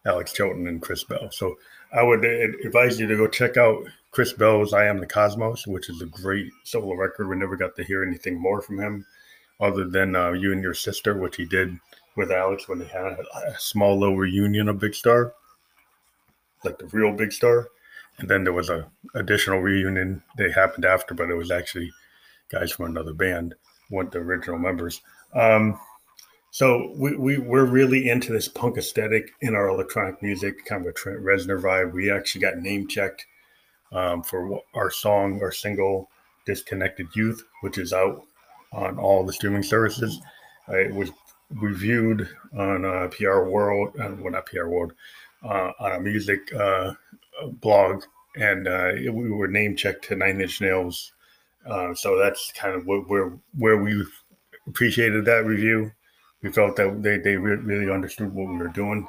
Alex 0.05 0.33
Chilton 0.33 0.67
and 0.67 0.81
Chris 0.81 1.03
Bell. 1.03 1.29
So 1.31 1.57
I 1.93 2.03
would 2.03 2.25
advise 2.25 2.99
you 2.99 3.07
to 3.07 3.15
go 3.15 3.27
check 3.27 3.57
out 3.57 3.83
Chris 4.11 4.33
Bell's 4.33 4.73
I 4.73 4.85
Am 4.85 4.99
the 4.99 5.05
Cosmos, 5.05 5.67
which 5.67 5.89
is 5.89 6.01
a 6.01 6.07
great 6.07 6.51
solo 6.63 6.95
record. 6.95 7.27
We 7.27 7.35
never 7.35 7.55
got 7.55 7.75
to 7.75 7.83
hear 7.83 8.03
anything 8.03 8.39
more 8.39 8.61
from 8.61 8.79
him 8.79 9.05
other 9.59 9.85
than 9.85 10.15
uh, 10.15 10.31
You 10.31 10.51
and 10.51 10.61
Your 10.61 10.73
Sister, 10.73 11.17
which 11.17 11.35
he 11.35 11.45
did 11.45 11.77
with 12.15 12.31
Alex 12.31 12.67
when 12.67 12.79
they 12.79 12.87
had 12.87 13.03
a, 13.03 13.49
a 13.49 13.59
small 13.59 13.99
little 13.99 14.17
reunion 14.17 14.69
of 14.69 14.79
Big 14.79 14.95
Star, 14.95 15.33
like 16.63 16.77
the 16.77 16.87
real 16.87 17.13
Big 17.13 17.31
Star. 17.31 17.67
And 18.17 18.29
then 18.29 18.43
there 18.43 18.53
was 18.53 18.69
a 18.69 18.87
additional 19.13 19.59
reunion 19.59 20.23
that 20.37 20.53
happened 20.53 20.85
after, 20.85 21.13
but 21.13 21.29
it 21.29 21.35
was 21.35 21.51
actually 21.51 21.91
guys 22.49 22.71
from 22.71 22.85
another 22.85 23.13
band, 23.13 23.55
weren't 23.89 24.11
the 24.11 24.19
original 24.19 24.57
members. 24.57 25.01
Um, 25.33 25.79
so 26.51 26.93
we, 26.95 27.15
we 27.17 27.37
we're 27.37 27.65
really 27.65 28.09
into 28.09 28.31
this 28.31 28.47
punk 28.47 28.77
aesthetic 28.77 29.31
in 29.41 29.55
our 29.55 29.67
electronic 29.67 30.23
music, 30.23 30.65
kind 30.65 30.81
of 30.81 30.87
a 30.87 30.93
Trent 30.93 31.19
Reznor 31.19 31.61
vibe. 31.61 31.91
We 31.91 32.09
actually 32.09 32.41
got 32.41 32.57
name 32.57 32.87
checked 32.87 33.25
um, 33.91 34.23
for 34.23 34.61
our 34.73 34.89
song, 34.89 35.41
our 35.41 35.51
single 35.51 36.09
Disconnected 36.45 37.07
Youth, 37.15 37.43
which 37.61 37.77
is 37.77 37.91
out 37.91 38.23
on 38.71 38.97
all 38.97 39.25
the 39.25 39.33
streaming 39.33 39.63
services. 39.63 40.21
Uh, 40.69 40.77
it 40.77 40.93
was 40.93 41.11
reviewed 41.49 42.29
on 42.57 42.85
uh, 42.85 43.09
PR 43.09 43.41
World, 43.41 43.95
and 43.95 44.19
uh, 44.19 44.23
well, 44.23 44.31
not 44.31 44.45
PR 44.45 44.67
World, 44.67 44.93
uh, 45.43 45.71
on 45.79 45.91
a 45.91 45.99
music 45.99 46.53
uh, 46.53 46.93
blog, 47.61 48.03
and 48.35 48.67
uh, 48.67 48.91
we 49.11 49.31
were 49.31 49.47
name 49.47 49.75
checked 49.75 50.05
to 50.05 50.15
Nine 50.15 50.41
Inch 50.41 50.61
Nails. 50.61 51.11
Uh, 51.65 51.93
so 51.95 52.17
that's 52.17 52.51
kind 52.53 52.75
of 52.75 52.85
where 52.85 53.31
where 53.57 53.77
we 53.77 54.05
appreciated 54.67 55.25
that 55.25 55.45
review. 55.45 55.91
We 56.41 56.51
felt 56.51 56.75
that 56.75 57.01
they, 57.01 57.17
they 57.17 57.37
really 57.37 57.91
understood 57.91 58.33
what 58.33 58.47
we 58.47 58.57
were 58.57 58.67
doing 58.67 59.07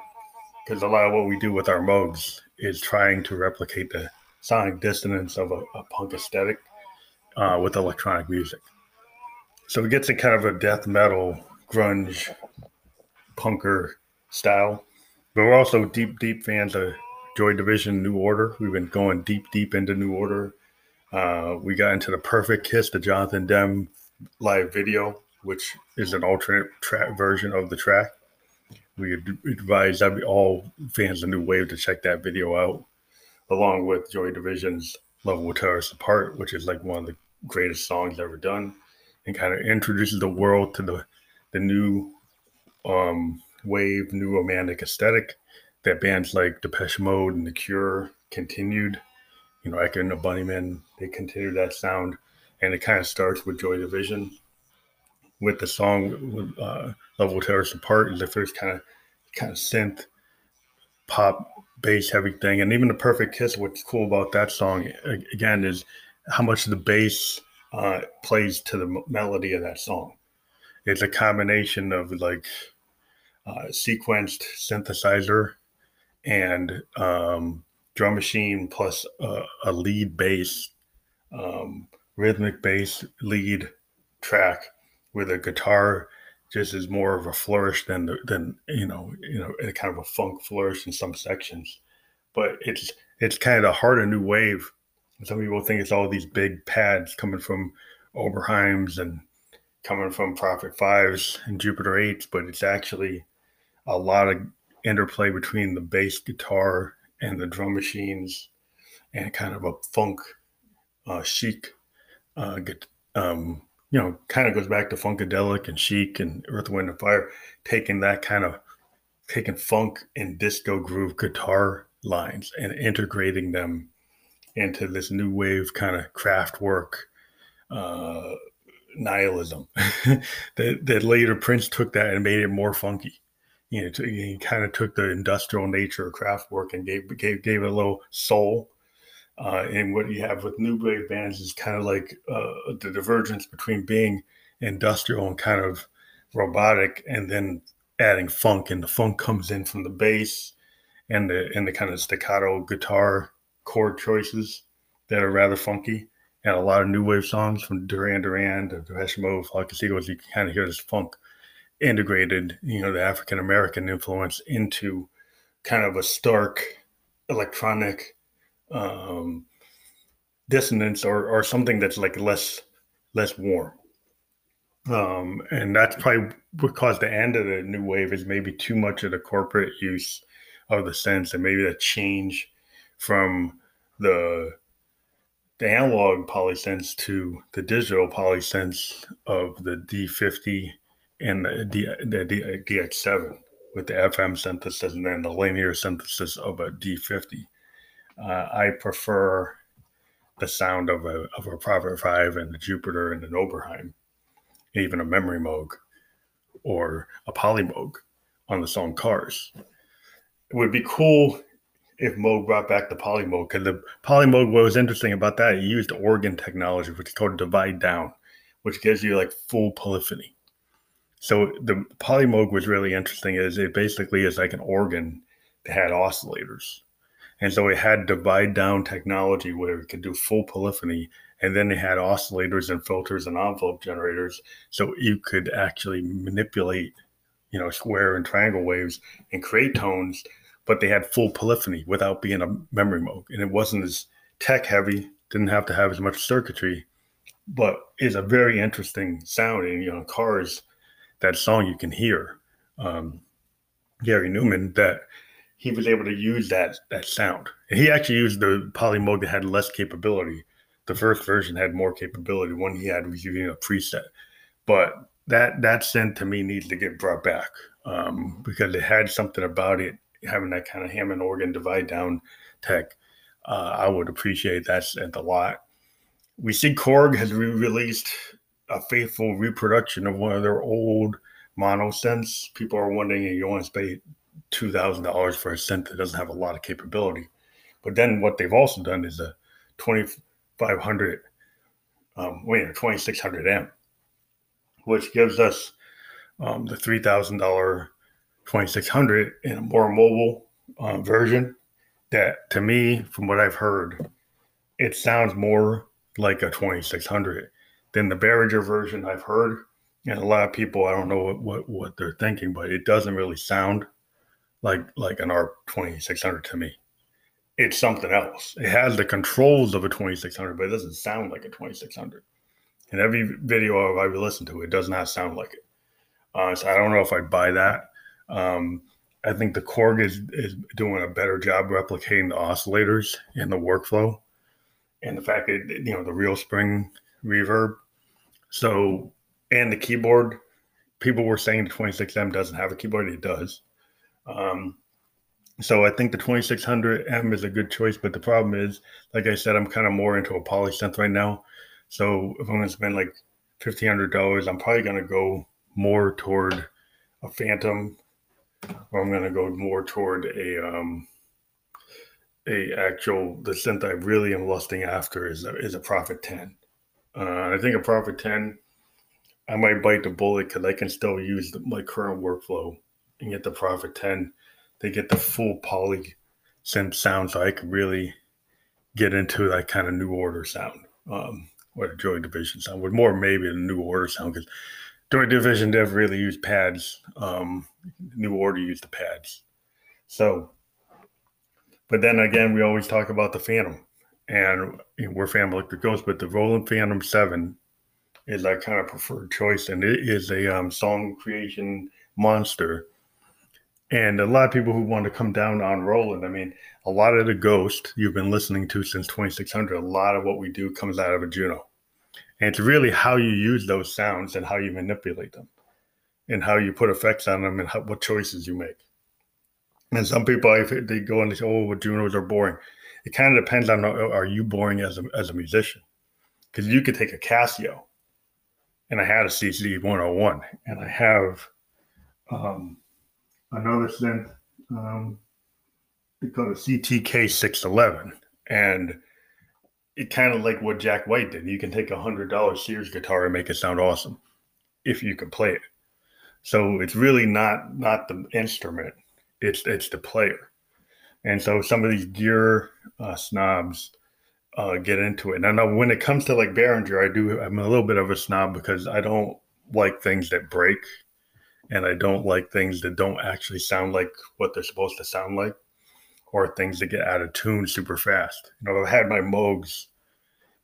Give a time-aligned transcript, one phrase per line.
[0.66, 4.10] because a lot of what we do with our Moogs is trying to replicate the
[4.40, 6.58] sonic dissonance of a, a punk aesthetic
[7.36, 8.60] uh, with electronic music.
[9.68, 11.38] So it gets a kind of a death metal,
[11.70, 12.34] grunge,
[13.36, 13.90] punker
[14.30, 14.84] style.
[15.34, 16.94] But we're also deep, deep fans of
[17.36, 18.56] Joy Division, New Order.
[18.58, 20.54] We've been going deep, deep into New Order.
[21.12, 23.88] Uh, we got into the Perfect Kiss, the Jonathan Demme
[24.40, 28.06] live video, which is an alternate track version of the track.
[28.96, 29.18] We
[29.52, 32.86] advise every, all fans of New Wave to check that video out
[33.50, 37.16] along with Joy Division's Love Will Tear Us Apart, which is like one of the
[37.46, 38.74] greatest songs ever done,
[39.26, 41.04] and kind of introduces the world to the
[41.52, 42.14] the new
[42.86, 45.34] um, wave, new romantic aesthetic
[45.86, 49.00] that bands like Depeche Mode and The Cure continued.
[49.62, 52.16] You know, Echo and the Bunnymen, they continued that sound,
[52.60, 54.30] and it kind of starts with Joy Division
[55.40, 58.82] with the song uh, "Love Will Tear Us Apart" is the first kind of
[59.34, 60.06] kind of synth
[61.06, 61.48] pop
[61.80, 62.60] bass heavy thing.
[62.60, 64.90] And even the perfect kiss, what's cool about that song
[65.32, 65.84] again is
[66.28, 67.40] how much the bass
[67.72, 70.14] uh, plays to the melody of that song.
[70.84, 72.46] It's a combination of like
[73.46, 75.54] uh, sequenced synthesizer
[76.26, 77.64] and um,
[77.94, 80.70] drum machine plus uh, a lead bass,
[81.32, 83.68] um, rhythmic bass lead
[84.20, 84.66] track
[85.12, 86.08] with a guitar
[86.52, 89.92] just is more of a flourish than the, than you know you know a kind
[89.92, 91.80] of a funk flourish in some sections,
[92.34, 94.70] but it's it's kind of the heart of new wave.
[95.24, 97.72] Some people think it's all these big pads coming from
[98.14, 99.20] Oberheims and
[99.82, 103.24] coming from Prophet Fives and Jupiter Eights, but it's actually
[103.86, 104.38] a lot of
[104.86, 108.48] interplay between the bass guitar and the drum machines,
[109.12, 110.20] and kind of a funk,
[111.06, 111.68] uh, chic,
[112.36, 116.68] uh, get, um, you know, kind of goes back to Funkadelic and Chic and Earth,
[116.68, 117.30] Wind, and Fire,
[117.64, 118.58] taking that kind of
[119.28, 123.88] taking funk and disco groove guitar lines and integrating them
[124.54, 126.92] into this new wave kind of Kraftwerk
[127.70, 128.32] uh,
[128.96, 133.20] nihilism that, that later Prince took that and made it more funky.
[133.70, 137.62] You know, he kind of took the industrial nature of Kraftwerk and gave gave gave
[137.62, 138.70] it a little soul
[139.38, 142.90] uh, and what you have with new wave bands is kind of like uh, the
[142.90, 144.22] divergence between being
[144.60, 145.86] industrial and kind of
[146.34, 147.60] robotic, and then
[148.00, 148.70] adding funk.
[148.70, 150.52] And the funk comes in from the bass
[151.10, 153.30] and the and the kind of staccato guitar
[153.64, 154.62] chord choices
[155.08, 156.08] that are rather funky.
[156.44, 159.76] And a lot of new wave songs from Duran Duran to Depeche Mode, Flock of
[159.76, 161.16] Seagulls, you can kind of hear this funk
[161.80, 165.08] integrated, you know, the African American influence into
[165.62, 166.62] kind of a stark
[167.28, 168.16] electronic
[168.70, 169.46] um,
[170.48, 172.62] dissonance or, or something that's like less
[173.14, 173.72] less warm.
[174.88, 178.76] Um, and that's probably what caused the end of the new wave is maybe too
[178.76, 180.22] much of the corporate use
[180.68, 182.52] of the synths and maybe the change
[182.98, 183.58] from
[183.98, 184.52] the
[185.58, 190.72] the analog polysynths to the digital polysynths of the D50
[191.20, 192.42] and the, the, the D,
[192.74, 193.38] DX7
[193.74, 197.46] with the FM synthesis and then the linear synthesis of a D50
[198.22, 199.54] uh, I prefer
[200.38, 203.92] the sound of a of a Prophet Five and a Jupiter and an Oberheim,
[204.74, 205.68] even a Memory Moog
[206.62, 207.94] or a Polymoog
[208.48, 209.52] on the song Cars.
[209.56, 211.40] It would be cool
[211.98, 215.64] if Moog brought back the Polymoog because the Polymoog, what was interesting about that, it
[215.64, 218.12] used organ technology, which is called divide down.
[218.62, 220.35] which gives you like full polyphony.
[221.20, 223.36] So the Polymoog was really interesting.
[223.36, 225.22] Is it basically is like an organ
[225.64, 226.80] that had oscillators,
[227.40, 231.08] and so it had divide down technology where it could do full polyphony,
[231.42, 236.92] and then it had oscillators and filters and envelope generators, so you could actually manipulate,
[237.50, 239.00] you know, square and triangle waves
[239.32, 240.22] and create tones,
[240.66, 244.06] but they had full polyphony without being a memory Moog, and it wasn't as
[244.38, 246.84] tech heavy, didn't have to have as much circuitry,
[247.48, 249.66] but is a very interesting sound.
[249.66, 250.62] And you know, cars,
[251.26, 252.38] that song you can hear,
[252.78, 253.20] um,
[254.02, 255.00] Gary Numan that
[255.56, 257.48] he was able to use that that sound.
[257.70, 260.44] And he actually used the Polymoog that had less capability.
[260.86, 262.52] The first version had more capability.
[262.52, 264.04] One he had was using a preset,
[264.66, 264.92] but
[265.26, 267.50] that that synth to me needs to get brought back
[267.84, 272.20] um, because it had something about it having that kind of Hammond organ divide down
[272.62, 272.96] tech
[273.46, 275.62] uh, I would appreciate that a lot.
[276.36, 278.08] We see Korg has re-released
[278.68, 281.16] a faithful reproduction of one of their old
[281.56, 282.52] mono synths.
[282.54, 284.00] People are wondering if you want to pay
[284.50, 287.28] two thousand dollars for a synth that doesn't have a lot of capability.
[287.82, 289.34] But then what they've also done is a
[289.78, 290.04] twenty
[290.58, 291.20] five hundred,
[292.16, 293.70] um, wait, twenty six hundred M,
[294.84, 295.72] which gives us
[296.40, 297.90] um, the three thousand dollar
[298.44, 300.46] twenty six hundred in a more mobile
[300.78, 301.54] uh, version
[302.10, 304.10] that to me, from what I've heard,
[304.78, 305.86] it sounds more
[306.18, 307.50] like a 2600
[307.96, 309.64] than the Behringer version I've heard.
[310.06, 312.84] And a lot of people, I don't know what, what, what they're thinking, but it
[312.84, 313.86] doesn't really sound
[314.60, 316.76] like like an R2600 to me.
[317.56, 318.54] It's something else.
[318.58, 322.22] It has the controls of a 2600, but it doesn't sound like a 2600.
[322.92, 325.64] And every video I've listened to, it does not sound like it.
[326.34, 327.88] Uh, so I don't know if I'd buy that.
[328.28, 328.82] Um,
[329.24, 333.56] I think the Korg is, is doing a better job replicating the oscillators in the
[333.56, 334.20] workflow
[335.02, 336.90] and the fact that, you know, the real spring
[337.24, 337.76] reverb.
[338.56, 339.12] So,
[339.50, 340.38] and the keyboard,
[340.98, 343.10] people were saying the 26M doesn't have a keyboard.
[343.10, 343.60] It does.
[344.26, 344.78] Um,
[345.60, 348.80] so I think the 2600M is a good choice, but the problem is,
[349.12, 351.44] like I said, I'm kind of more into a polysynth right now.
[351.90, 353.14] So if I'm going to spend like
[353.60, 356.66] $1,500, I'm probably going to go more toward
[357.22, 357.98] a Fantom
[358.90, 361.06] or I'm going to go more toward a um,
[362.48, 366.56] a actual the synth I really am lusting after is a, is a Prophet 10.
[367.16, 368.58] Uh, I think a Prophet 10,
[369.48, 372.76] I might bite the bullet because I can still use the, my current workflow
[373.20, 374.32] and get the Prophet 10
[374.80, 376.14] They get the full poly
[376.64, 378.14] synth sound so I can really
[378.96, 382.92] get into that kind of new order sound um, or the Joy Division sound with
[382.92, 384.48] more maybe a new order sound because
[385.12, 387.00] Joy Division never really used pads.
[387.16, 387.66] Um,
[388.16, 389.42] New Order used the pads.
[390.08, 390.50] So,
[391.88, 393.85] but then again, we always talk about the Fantom,
[394.28, 397.56] and we're Phantom Electric Ghost, but the Roland Fantom 7
[398.26, 402.86] is our kind of preferred choice, and it is a um, song creation monster.
[403.92, 406.52] And a lot of people who want to come down on Roland, I mean,
[406.86, 410.38] a lot of the Ghost you've been listening to since 2600, a lot of what
[410.38, 411.66] we do comes out of a Juno.
[412.40, 415.48] And it's really how you use those sounds and how you manipulate them
[416.28, 418.76] and how you put effects on them and how, what choices you make.
[419.92, 422.56] And some people, they go and they say, oh, well, Junos are boring.
[423.06, 425.80] It kind of depends on are you boring as a, as a musician?
[426.50, 427.82] Because you could take a Casio,
[428.90, 431.46] and I had a CZ 101, and I have
[432.32, 432.78] um,
[433.52, 434.32] another synth,
[434.70, 435.20] um,
[436.20, 438.12] they call CTK 611.
[438.48, 439.00] And
[439.96, 441.46] it kind of like what Jack White did.
[441.46, 444.20] You can take a hundred dollar Sears guitar and make it sound awesome
[444.84, 445.62] if you can play it.
[446.42, 448.94] So it's really not not the instrument;
[449.40, 450.50] it's it's the player.
[451.26, 453.90] And so some of these gear uh, snobs
[454.56, 455.36] uh, get into it.
[455.36, 457.40] And I know when it comes to like Behringer, I do.
[457.40, 459.36] I'm a little bit of a snob because I don't
[459.74, 460.78] like things that break,
[461.68, 465.36] and I don't like things that don't actually sound like what they're supposed to sound
[465.36, 465.56] like
[466.32, 468.52] or things that get out of tune super fast.
[468.62, 469.86] You know, I've had my Moogs,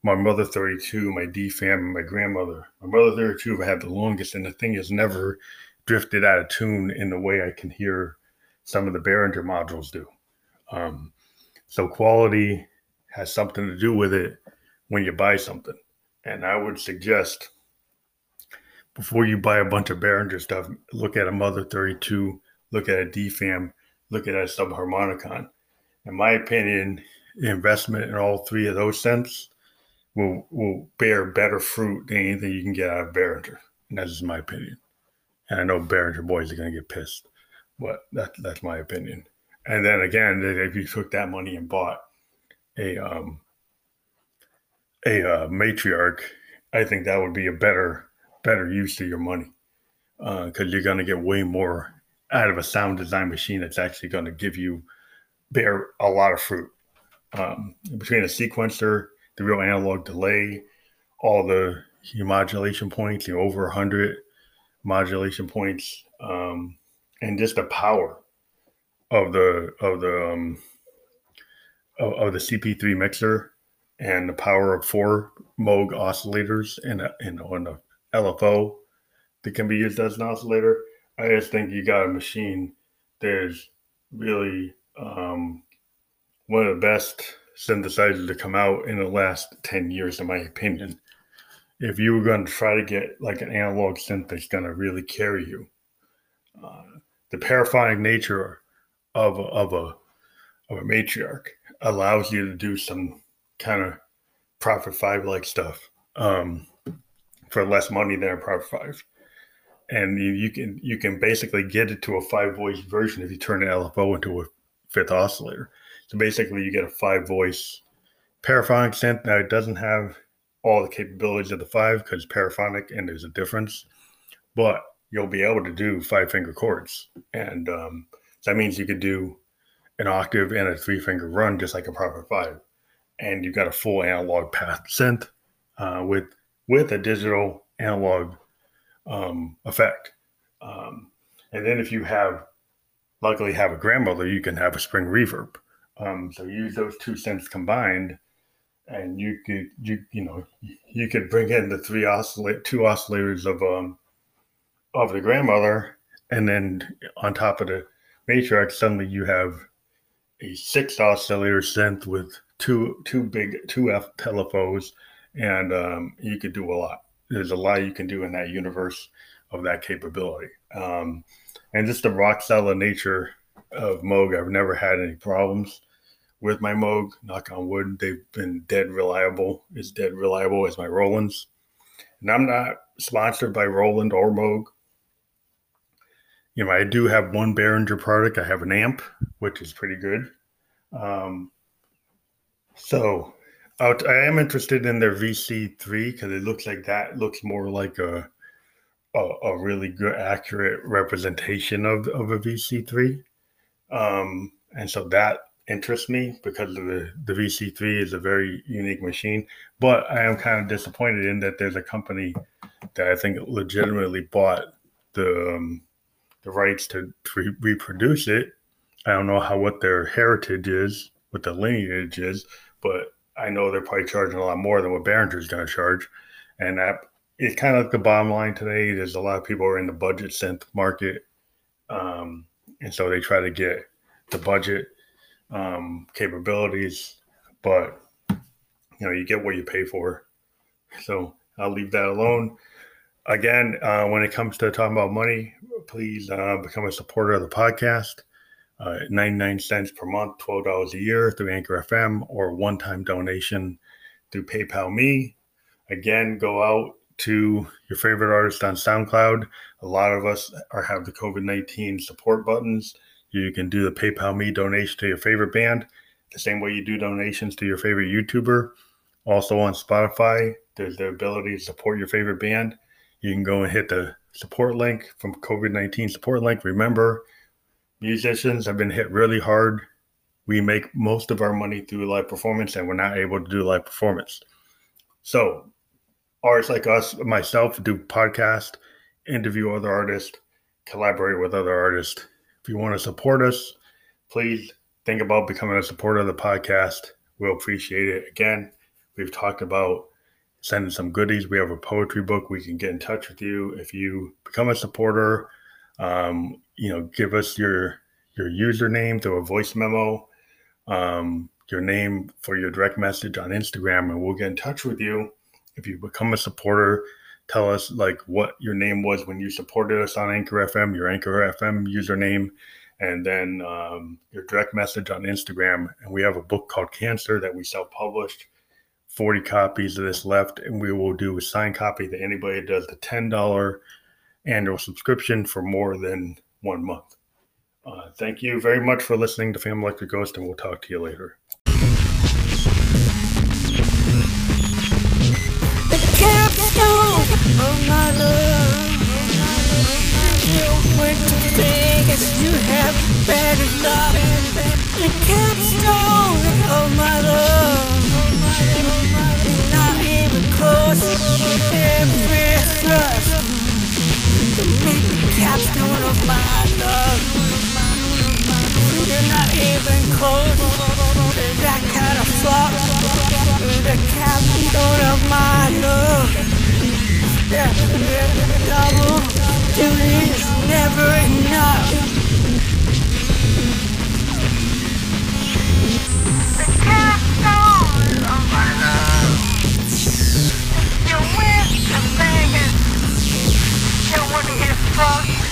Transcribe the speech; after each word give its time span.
my 0.05 0.15
mother 0.15 0.45
32, 0.45 1.13
my 1.13 1.27
D 1.27 1.49
fam, 1.49 1.79
and 1.79 1.95
my 1.95 2.03
grandmother. 2.03 2.69
My 2.81 2.89
mother 2.89 3.17
32 3.17 3.59
have 3.59 3.69
had 3.69 3.81
the 3.81 3.89
longest, 3.89 4.37
and 4.37 4.47
the 4.47 4.53
thing 4.53 4.75
has 4.75 4.93
never 4.93 5.39
drifted 5.87 6.25
out 6.25 6.39
of 6.39 6.49
tune 6.49 6.93
in 6.93 7.11
the 7.11 7.19
way 7.19 7.43
I 7.43 7.51
can 7.51 7.71
hear 7.71 8.17
some 8.63 8.87
of 8.87 8.93
the 8.93 9.01
Behringer 9.01 9.43
modules 9.43 9.91
do. 9.91 10.07
Um, 10.73 11.13
so 11.69 11.87
quality 11.87 12.67
has 13.11 13.33
something 13.33 13.67
to 13.67 13.79
do 13.79 13.95
with 13.95 14.13
it 14.13 14.39
when 14.89 15.05
you 15.05 15.13
buy 15.13 15.37
something. 15.37 15.77
And 16.25 16.45
I 16.45 16.57
would 16.57 16.79
suggest 16.79 17.51
before 18.95 19.25
you 19.25 19.39
buy 19.39 19.59
a 19.59 19.65
bunch 19.65 19.91
of 19.91 19.99
Behringer 19.99 20.41
stuff, 20.41 20.69
look 20.93 21.17
at 21.17 21.29
a 21.29 21.33
Mother 21.33 21.65
32, 21.65 22.41
look 22.73 22.89
at 22.89 23.01
a 23.01 23.07
DFAM, 23.07 23.73
look 24.11 24.27
at 24.27 24.35
a 24.35 24.45
subharmonicon. 24.45 25.49
In 26.07 26.15
my 26.15 26.33
opinion, 26.33 27.03
investment 27.39 28.05
in 28.05 28.15
all 28.15 28.39
three 28.39 28.67
of 28.67 28.75
those 28.75 29.03
synths 29.03 29.49
will 30.15 30.47
will 30.51 30.89
bear 30.99 31.27
better 31.27 31.59
fruit 31.59 32.07
than 32.09 32.19
anything 32.19 32.53
you 32.53 32.63
can 32.63 32.73
get 32.73 32.91
out 32.91 33.09
of 33.09 33.15
Behringer. 33.15 33.59
And 33.89 33.99
that's 33.99 34.11
just 34.11 34.23
my 34.23 34.39
opinion. 34.39 34.79
And 35.49 35.61
I 35.61 35.65
know 35.65 35.81
Behringer 35.81 36.27
boys 36.27 36.53
are 36.53 36.57
going 36.57 36.73
to 36.73 36.79
get 36.79 36.89
pissed, 36.89 37.29
but 37.79 38.01
that, 38.13 38.33
that's 38.39 38.63
my 38.63 38.79
opinion. 38.79 39.25
And 39.67 39.85
then 39.85 40.01
again, 40.01 40.43
if 40.45 40.75
you 40.75 40.87
took 40.87 41.11
that 41.13 41.29
money 41.29 41.57
and 41.57 41.69
bought 41.69 42.01
a 42.79 42.99
um, 42.99 43.41
a 45.07 45.23
uh, 45.23 45.49
matriarch. 45.49 46.21
I 46.73 46.85
think 46.85 47.05
that 47.05 47.21
would 47.21 47.33
be 47.33 47.47
a 47.47 47.53
better 47.53 48.09
better 48.45 48.71
use 48.73 49.01
of 49.01 49.09
your 49.09 49.19
money 49.19 49.53
because 50.19 50.61
uh, 50.61 50.65
you're 50.65 50.83
going 50.83 50.99
to 50.99 51.05
get 51.05 51.21
way 51.21 51.43
more 51.43 51.95
out 52.33 52.51
of 52.51 52.59
a 52.59 52.63
sound 52.63 52.99
design 52.99 53.29
machine 53.29 53.61
that's 53.61 53.79
actually 53.79 54.09
going 54.09 54.25
to 54.25 54.33
give 54.33 54.57
you 54.57 54.83
bear 55.51 55.89
a 56.01 56.09
lot 56.09 56.33
of 56.33 56.41
fruit. 56.41 56.71
Um, 57.35 57.75
between 57.97 58.25
a 58.25 58.27
sequencer, 58.27 59.07
the 59.37 59.45
real 59.45 59.61
analog 59.61 60.05
delay, 60.05 60.63
all 61.21 61.47
the 61.47 61.83
modulation 62.17 62.91
points, 62.91 63.27
you 63.27 63.35
know, 63.35 63.41
over 63.41 63.63
100 63.65 64.17
modulation 64.85 65.47
points, 65.47 66.05
um, 66.21 66.77
and 67.23 67.39
just 67.39 67.57
the 67.57 67.65
power 67.65 68.19
of 69.13 69.33
the 69.33 69.71
of 69.81 70.01
the 70.01 70.33
um, 70.33 70.59
of, 72.01 72.15
of 72.15 72.33
the 72.33 72.39
CP3 72.39 72.97
mixer 72.97 73.53
and 74.01 74.29
the 74.29 74.33
power 74.33 74.75
of 74.75 74.85
four 74.85 75.33
Moog 75.61 75.91
oscillators 75.91 76.79
and 76.83 77.03
a, 77.03 77.13
and 77.21 77.41
on 77.41 77.67
a 77.67 77.79
LFO 78.17 78.75
that 79.45 79.55
can 79.55 79.69
be 79.69 79.77
used 79.77 80.01
as 80.01 80.17
an 80.17 80.23
oscillator. 80.23 80.83
I 81.19 81.29
just 81.29 81.51
think 81.51 81.71
you 81.71 81.85
got 81.85 82.07
a 82.07 82.09
machine 82.09 82.73
that's 83.21 83.69
really 84.13 84.75
um, 84.99 85.63
one 86.47 86.67
of 86.67 86.75
the 86.75 86.81
best 86.81 87.23
synthesizers 87.57 88.27
to 88.27 88.35
come 88.35 88.55
out 88.55 88.89
in 88.89 88.99
the 88.99 89.07
last 89.07 89.55
10 89.63 89.91
years, 89.91 90.21
in 90.21 90.27
my 90.27 90.39
opinion. 90.39 90.99
If 91.81 91.99
you 91.99 92.15
were 92.15 92.25
going 92.25 92.47
to 92.47 92.53
try 92.53 92.75
to 92.75 92.85
get 92.85 93.21
like 93.21 93.43
an 93.43 93.53
analog 93.53 93.97
synth 93.97 94.29
that's 94.29 94.49
going 94.49 94.65
to 94.65 94.73
really 94.73 95.03
carry 95.03 95.47
you, 95.47 95.67
uh, 96.65 96.83
the 97.31 97.39
paraphonic 97.39 97.99
nature 97.99 98.62
of, 99.15 99.39
of 99.39 99.73
a 99.73 99.95
of 100.71 100.79
a 100.79 100.83
matriarch 100.83 101.47
allows 101.83 102.33
you 102.33 102.47
to 102.47 102.55
do 102.55 102.77
some 102.77 103.21
kind 103.59 103.83
of 103.83 103.95
Prophet 104.61 104.95
Five 104.95 105.25
like 105.25 105.45
stuff 105.45 105.91
um, 106.17 106.67
for 107.51 107.67
less 107.67 107.91
money 107.91 108.17
than 108.17 108.31
a 108.31 108.37
Prophet 108.37 108.69
Five, 108.69 109.05
and 109.91 110.19
you, 110.19 110.33
you, 110.33 110.51
can 110.51 110.81
you 110.83 110.99
can 110.99 111.19
basically 111.19 111.65
get 111.65 111.91
it 111.91 112.03
to 112.03 112.17
a 112.17 112.23
five 112.23 112.57
voice 112.57 112.81
version 112.81 113.23
if 113.23 113.31
you 113.31 113.37
turn 113.37 113.63
an 113.63 113.69
LFO 113.69 114.15
into 114.15 114.41
a 114.41 114.45
fifth 114.89 115.11
oscillator. 115.11 115.71
So 116.07 116.19
basically, 116.19 116.63
you 116.63 116.73
get 116.73 116.85
a 116.85 116.89
five 116.89 117.27
voice 117.27 117.83
paraphonic 118.43 118.93
synth. 118.93 119.25
Now 119.25 119.39
it 119.39 119.51
doesn't 119.51 119.77
have 119.77 120.17
all 120.63 120.83
the 120.83 120.89
capabilities 120.89 121.51
of 121.51 121.59
the 121.59 121.67
five 121.67 122.05
because 122.05 122.25
paraphonic 122.27 122.91
and 122.93 123.09
there's 123.09 123.25
a 123.25 123.31
difference, 123.31 123.87
but 124.55 124.81
you'll 125.11 125.27
be 125.27 125.43
able 125.43 125.65
to 125.65 125.73
do 125.73 126.01
five 126.01 126.31
finger 126.31 126.53
chords, 126.53 127.09
and 127.35 127.69
um, 127.69 128.07
that 128.45 128.57
means 128.57 128.79
you 128.79 128.87
could 128.87 129.01
do 129.01 129.37
an 129.99 130.07
octave 130.07 130.53
and 130.53 130.69
a 130.69 130.77
three 130.77 131.01
finger 131.01 131.29
run 131.29 131.59
just 131.59 131.75
like 131.75 131.87
a 131.87 131.93
Prophet 131.93 132.27
Five 132.29 132.61
and 133.23 133.45
you've 133.45 133.55
got 133.55 133.69
a 133.69 133.73
full 133.73 134.03
analog 134.03 134.53
path 134.53 134.83
synth 134.89 135.29
uh, 135.79 136.05
with 136.07 136.25
with 136.69 136.93
a 136.93 136.99
digital 136.99 137.65
analog 137.79 138.35
um, 139.07 139.57
effect. 139.65 140.13
Um, 140.61 141.11
and 141.53 141.67
then 141.67 141.79
if 141.79 141.91
you 141.91 142.05
have, 142.05 142.45
luckily 143.21 143.53
have 143.53 143.73
a 143.73 143.77
grandmother, 143.77 144.27
you 144.27 144.41
can 144.41 144.57
have 144.57 144.77
a 144.77 144.81
spring 144.81 145.07
reverb. 145.07 145.57
Um, 145.99 146.33
so 146.33 146.45
use 146.45 146.75
those 146.75 146.97
two 146.99 147.13
synths 147.13 147.51
combined, 147.51 148.19
and 148.89 149.21
you 149.21 149.39
could 149.47 149.67
you 149.81 150.05
you 150.11 150.25
know 150.25 150.45
you 150.89 151.09
could 151.09 151.31
bring 151.31 151.51
in 151.51 151.69
the 151.69 151.79
three 151.79 152.05
oscillate 152.05 152.65
two 152.65 152.79
oscillators 152.79 153.47
of 153.47 153.63
um 153.63 153.99
of 154.95 155.13
the 155.13 155.21
grandmother, 155.21 155.97
and 156.31 156.49
then 156.49 156.97
on 157.19 157.35
top 157.35 157.61
of 157.61 157.69
the 157.69 157.87
matriarch, 158.29 158.73
suddenly 158.73 159.07
you 159.07 159.25
have 159.25 159.55
a 160.41 160.55
six 160.55 160.99
oscillator 160.99 161.61
synth 161.61 162.07
with 162.07 162.37
two 162.59 163.03
two 163.05 163.23
big 163.25 163.57
two 163.69 163.93
F 163.93 164.11
telephones, 164.17 164.93
and 165.35 165.73
um, 165.73 166.17
you 166.21 166.39
could 166.39 166.53
do 166.53 166.73
a 166.73 166.75
lot. 166.75 167.03
There's 167.31 167.51
a 167.51 167.57
lot 167.57 167.85
you 167.85 167.93
can 167.93 168.07
do 168.07 168.25
in 168.25 168.33
that 168.33 168.49
universe 168.49 169.09
of 169.51 169.63
that 169.65 169.83
capability, 169.83 170.49
um, 170.75 171.25
and 171.75 171.87
just 171.87 172.03
the 172.03 172.11
rock 172.11 172.43
solid 172.43 172.79
nature 172.79 173.31
of 173.71 174.03
Moog. 174.03 174.39
I've 174.39 174.51
never 174.51 174.75
had 174.75 175.01
any 175.01 175.15
problems 175.15 175.81
with 176.41 176.61
my 176.61 176.73
Moog. 176.73 177.11
Knock 177.23 177.51
on 177.53 177.69
wood, 177.69 177.99
they've 178.01 178.25
been 178.33 178.61
dead 178.67 178.91
reliable. 178.91 179.65
As 179.77 179.93
dead 179.93 180.13
reliable 180.13 180.67
as 180.67 180.79
my 180.79 180.87
Rolands, 180.87 181.47
and 182.21 182.31
I'm 182.31 182.47
not 182.47 182.77
sponsored 182.99 183.53
by 183.53 183.67
Roland 183.67 184.13
or 184.13 184.31
Moog. 184.33 184.65
You 186.55 186.65
know, 186.65 186.71
I 186.71 186.85
do 186.85 187.07
have 187.07 187.35
one 187.35 187.55
Behringer 187.55 187.99
product. 187.99 188.39
I 188.39 188.45
have 188.45 188.63
an 188.63 188.73
amp, 188.73 189.03
which 189.39 189.63
is 189.63 189.73
pretty 189.73 189.97
good. 189.97 190.31
Um, 190.93 191.51
so 192.75 193.35
I 193.81 194.27
am 194.27 194.39
interested 194.39 194.87
in 194.87 194.99
their 194.99 195.15
VC3 195.15 196.13
because 196.13 196.31
it 196.31 196.43
looks 196.43 196.67
like 196.67 196.85
that 196.85 197.19
looks 197.19 197.43
more 197.43 197.71
like 197.71 197.99
a, 197.99 198.29
a, 199.15 199.19
a 199.19 199.59
really 199.59 199.89
good, 199.89 200.15
accurate 200.15 200.81
representation 200.85 201.87
of, 201.87 202.07
of 202.09 202.31
a 202.31 202.39
VC3. 202.39 203.23
Um, 203.91 204.53
and 204.77 204.89
so 204.89 205.09
that 205.09 205.41
interests 205.69 206.09
me 206.09 206.39
because 206.43 206.75
the, 206.75 207.13
the 207.25 207.33
VC3 207.33 208.03
is 208.03 208.13
a 208.13 208.19
very 208.19 208.63
unique 208.67 209.03
machine. 209.03 209.47
But 209.81 210.11
I 210.11 210.23
am 210.23 210.37
kind 210.37 210.61
of 210.61 210.69
disappointed 210.69 211.27
in 211.27 211.41
that 211.41 211.59
there's 211.59 211.77
a 211.77 211.83
company 211.83 212.35
that 212.95 213.09
I 213.09 213.17
think 213.17 213.39
legitimately 213.47 214.23
bought 214.23 214.65
the 215.15 215.57
um, 215.57 215.83
the 216.43 216.51
rights 216.51 216.87
to, 216.89 217.13
to 217.25 217.57
reproduce 217.61 218.29
it. 218.29 218.53
I 219.07 219.13
don't 219.13 219.27
know 219.27 219.41
how 219.41 219.59
what 219.59 219.81
their 219.81 220.07
heritage 220.07 220.69
is, 220.69 221.11
what 221.31 221.43
the 221.43 221.53
lineage 221.53 222.19
is, 222.19 222.47
but 222.81 223.15
I 223.37 223.51
know 223.51 223.71
they're 223.71 223.81
probably 223.81 224.07
charging 224.07 224.39
a 224.39 224.45
lot 224.45 224.59
more 224.59 224.83
than 224.83 224.93
what 224.93 225.05
Behringer's 225.05 225.49
going 225.49 225.67
to 225.67 225.73
charge. 225.73 226.09
And 226.59 226.79
that 226.79 226.97
is 227.39 227.57
kind 227.57 227.77
of 227.77 227.85
like 227.85 227.93
the 227.93 227.99
bottom 227.99 228.31
line 228.31 228.55
today. 228.55 228.93
There's 228.93 229.15
a 229.15 229.21
lot 229.21 229.39
of 229.39 229.45
people 229.45 229.67
are 229.67 229.79
in 229.79 229.87
the 229.87 229.93
budget 229.93 230.31
synth 230.31 230.65
market. 230.75 231.25
Um, 231.89 232.47
and 232.81 232.93
so 232.93 233.09
they 233.09 233.21
try 233.21 233.41
to 233.41 233.51
get 233.51 233.85
the 234.31 234.39
budget 234.39 234.87
um, 235.51 236.07
capabilities, 236.15 237.17
but 237.63 238.01
you 238.31 239.07
know, 239.07 239.11
you 239.11 239.27
get 239.27 239.45
what 239.45 239.57
you 239.57 239.65
pay 239.65 239.85
for. 239.85 240.25
So 241.03 241.35
I'll 241.59 241.73
leave 241.73 241.91
that 241.93 242.05
alone. 242.05 242.57
Again, 243.27 243.79
uh, 243.83 244.07
when 244.07 244.23
it 244.23 244.33
comes 244.33 244.59
to 244.59 244.71
talking 244.71 244.97
about 244.97 245.13
money, 245.13 245.55
please 245.87 246.29
uh, 246.31 246.57
become 246.63 246.87
a 246.87 246.93
supporter 246.93 247.33
of 247.33 247.43
the 247.43 247.49
podcast 247.49 248.23
uh, 248.83 248.99
99 249.11 249.61
cents 249.61 249.93
per 249.93 250.07
month, 250.07 250.39
$12 250.39 250.95
a 250.95 250.99
year 250.99 251.31
through 251.31 251.53
Anchor 251.53 251.85
FM, 251.89 252.27
or 252.29 252.55
one 252.55 252.79
time 252.79 253.05
donation 253.05 253.79
through 254.31 254.47
PayPal 254.47 254.93
Me. 254.93 255.37
Again, 255.91 256.39
go 256.39 256.63
out 256.63 256.95
to 257.19 257.67
your 257.89 257.97
favorite 257.97 258.35
artist 258.35 258.65
on 258.65 258.75
SoundCloud. 258.75 259.47
A 259.83 259.87
lot 259.87 260.13
of 260.13 260.27
us 260.27 260.53
are 260.73 260.83
have 260.83 261.05
the 261.05 261.13
COVID 261.13 261.43
19 261.43 262.01
support 262.01 262.45
buttons. 262.45 262.95
You 263.31 263.53
can 263.53 263.69
do 263.69 263.85
the 263.85 263.93
PayPal 263.93 264.37
Me 264.37 264.51
donation 264.51 264.99
to 264.99 265.09
your 265.09 265.17
favorite 265.17 265.53
band, 265.53 265.87
the 266.33 266.41
same 266.41 266.61
way 266.61 266.73
you 266.73 266.85
do 266.85 266.99
donations 266.99 267.55
to 267.57 267.67
your 267.67 267.79
favorite 267.79 268.09
YouTuber. 268.09 268.71
Also 269.25 269.61
on 269.61 269.75
Spotify, 269.75 270.55
there's 270.75 270.97
the 270.97 271.07
ability 271.07 271.57
to 271.57 271.63
support 271.63 271.99
your 271.99 272.09
favorite 272.09 272.41
band. 272.41 272.77
You 273.23 273.33
can 273.33 273.45
go 273.45 273.63
and 273.63 273.73
hit 273.73 273.89
the 273.89 274.17
support 274.33 274.75
link 274.75 275.11
from 275.17 275.37
COVID 275.37 275.71
19 275.71 276.09
support 276.09 276.43
link. 276.43 276.65
Remember, 276.65 277.25
musicians 278.01 278.67
have 278.67 278.77
been 278.77 278.91
hit 278.91 279.11
really 279.11 279.39
hard. 279.39 279.81
We 280.47 280.61
make 280.61 280.93
most 280.95 281.31
of 281.31 281.41
our 281.41 281.53
money 281.53 281.83
through 281.83 282.11
live 282.11 282.29
performance, 282.29 282.75
and 282.75 282.87
we're 282.87 282.95
not 282.95 283.17
able 283.17 283.43
to 283.43 283.49
do 283.51 283.63
live 283.63 283.87
performance. 283.87 284.41
So, 285.23 285.71
artists 286.43 286.71
like 286.71 286.89
us, 286.89 287.17
myself, 287.19 287.83
do 287.85 287.97
podcast, 287.97 288.73
interview 289.29 289.71
other 289.71 289.91
artists, 289.91 290.37
collaborate 290.85 291.41
with 291.41 291.55
other 291.55 291.73
artists. 291.73 292.27
If 292.61 292.69
you 292.69 292.77
want 292.77 292.95
to 292.97 292.99
support 292.99 293.41
us, 293.41 293.75
please 294.31 294.73
think 295.07 295.23
about 295.23 295.47
becoming 295.47 295.77
a 295.77 295.83
supporter 295.83 296.21
of 296.21 296.27
the 296.27 296.35
podcast. 296.35 297.13
We'll 297.39 297.55
appreciate 297.55 298.09
it. 298.09 298.25
Again, 298.29 298.73
we've 299.17 299.33
talked 299.33 299.63
about 299.63 300.07
sending 300.63 300.91
some 300.91 301.13
goodies. 301.13 301.49
We 301.49 301.59
have 301.59 301.71
a 301.71 301.77
poetry 301.77 302.23
book. 302.23 302.49
We 302.49 302.65
can 302.65 302.79
get 302.79 302.91
in 302.91 302.99
touch 302.99 303.29
with 303.29 303.43
you 303.43 303.75
if 303.75 303.93
you 303.93 304.35
become 304.45 304.71
a 304.71 304.75
supporter 304.75 305.49
um, 305.99 306.61
you 306.77 306.89
know, 306.91 307.03
give 307.15 307.35
us 307.35 307.59
your 307.59 308.01
your 308.37 308.51
username 308.51 309.23
through 309.23 309.39
a 309.39 309.45
voice 309.45 309.75
memo, 309.75 310.29
um, 310.89 311.51
your 311.71 311.81
name 311.81 312.31
for 312.41 312.57
your 312.57 312.71
direct 312.71 312.99
message 312.99 313.39
on 313.39 313.51
Instagram, 313.51 314.11
and 314.11 314.21
we'll 314.21 314.35
get 314.35 314.49
in 314.49 314.57
touch 314.57 314.85
with 314.85 315.01
you. 315.01 315.33
If 315.77 315.87
you 315.87 315.99
become 315.99 316.33
a 316.33 316.37
supporter, 316.37 317.05
tell 317.49 317.71
us 317.71 317.91
like 317.91 318.21
what 318.27 318.55
your 318.59 318.75
name 318.75 319.03
was 319.03 319.27
when 319.27 319.39
you 319.39 319.51
supported 319.51 320.03
us 320.03 320.17
on 320.17 320.33
Anchor 320.33 320.67
FM, 320.67 320.95
your 320.95 321.09
Anchor 321.09 321.53
FM 321.61 321.87
username, 321.87 322.49
and 323.01 323.25
then 323.25 323.63
um, 323.67 324.19
your 324.33 324.45
direct 324.45 324.75
message 324.75 325.11
on 325.11 325.23
Instagram. 325.23 325.89
And 326.03 326.13
we 326.13 326.23
have 326.23 326.37
a 326.37 326.43
book 326.43 326.69
called 326.69 326.91
Cancer 326.91 327.39
that 327.41 327.55
we 327.55 327.65
self 327.65 327.91
published. 327.91 328.47
40 329.13 329.43
copies 329.43 329.99
of 329.99 330.05
this 330.05 330.25
left, 330.25 330.59
and 330.59 330.81
we 330.81 330.91
will 330.91 331.13
do 331.13 331.37
a 331.37 331.41
signed 331.41 331.75
copy 331.75 332.09
to 332.09 332.23
anybody 332.23 332.61
that 332.61 332.69
does 332.69 332.87
the 332.87 332.97
$10 332.97 333.79
annual 334.47 334.79
subscription 334.79 335.45
for 335.45 335.61
more 335.61 335.99
than 335.99 336.37
one 336.63 336.83
month. 336.85 337.17
Uh, 337.85 338.11
thank 338.17 338.43
you 338.43 338.59
very 338.61 338.81
much 338.85 339.03
for 339.03 339.17
listening 339.17 339.53
to 339.53 339.59
Family 339.59 339.91
Like 339.91 340.01
a 340.01 340.07
Ghost, 340.07 340.39
and 340.39 340.47
we'll 340.47 340.57
talk 340.57 340.81
to 340.83 340.95
you 340.95 341.01
later. 341.03 341.37
The 341.67 341.73
capstone 346.17 347.21
of 347.61 347.89
my 347.89 348.13
love. 348.19 348.63
Oh 356.75 357.72
Every 361.03 362.63
thrust. 362.79 363.35
The 364.55 364.65
capstone 365.35 366.03
of 366.07 366.17
oh 366.17 366.27
my 366.31 366.63
love. 366.79 367.21
You're 369.09 369.29
not 369.35 369.51
even 369.53 370.01
close 370.15 370.63
to 371.35 371.45
that 371.67 371.83
kind 371.91 372.19
of. 372.23 372.29
The 373.83 373.97
capstone 374.15 375.03
of 375.11 375.19
my 375.29 375.63
love. 375.83 376.31
Yeah, 377.51 377.71
double 378.71 379.19
duty 379.75 380.31
is 380.31 380.47
never 380.69 381.09
enough. 381.27 382.13
And 395.05 395.52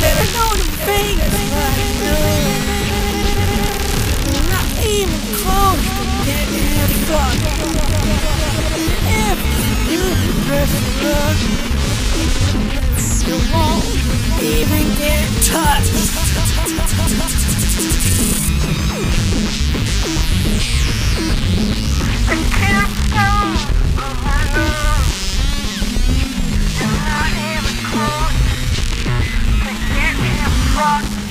Better 0.00 0.26
Vegas, 0.86 1.36
my 1.50 1.70
love. 2.04 2.44
Not 4.52 4.68
even 4.84 5.20
close 5.40 5.84
to 5.96 6.04
getting 6.26 6.66
fucked. 7.08 7.44
If 9.06 9.38
you 9.90 10.04
love, 11.12 11.40
you 13.26 13.36
won't 13.52 13.86
even 14.42 14.84
get 14.96 15.24
touched. 15.42 15.92
Fucked 22.66 22.95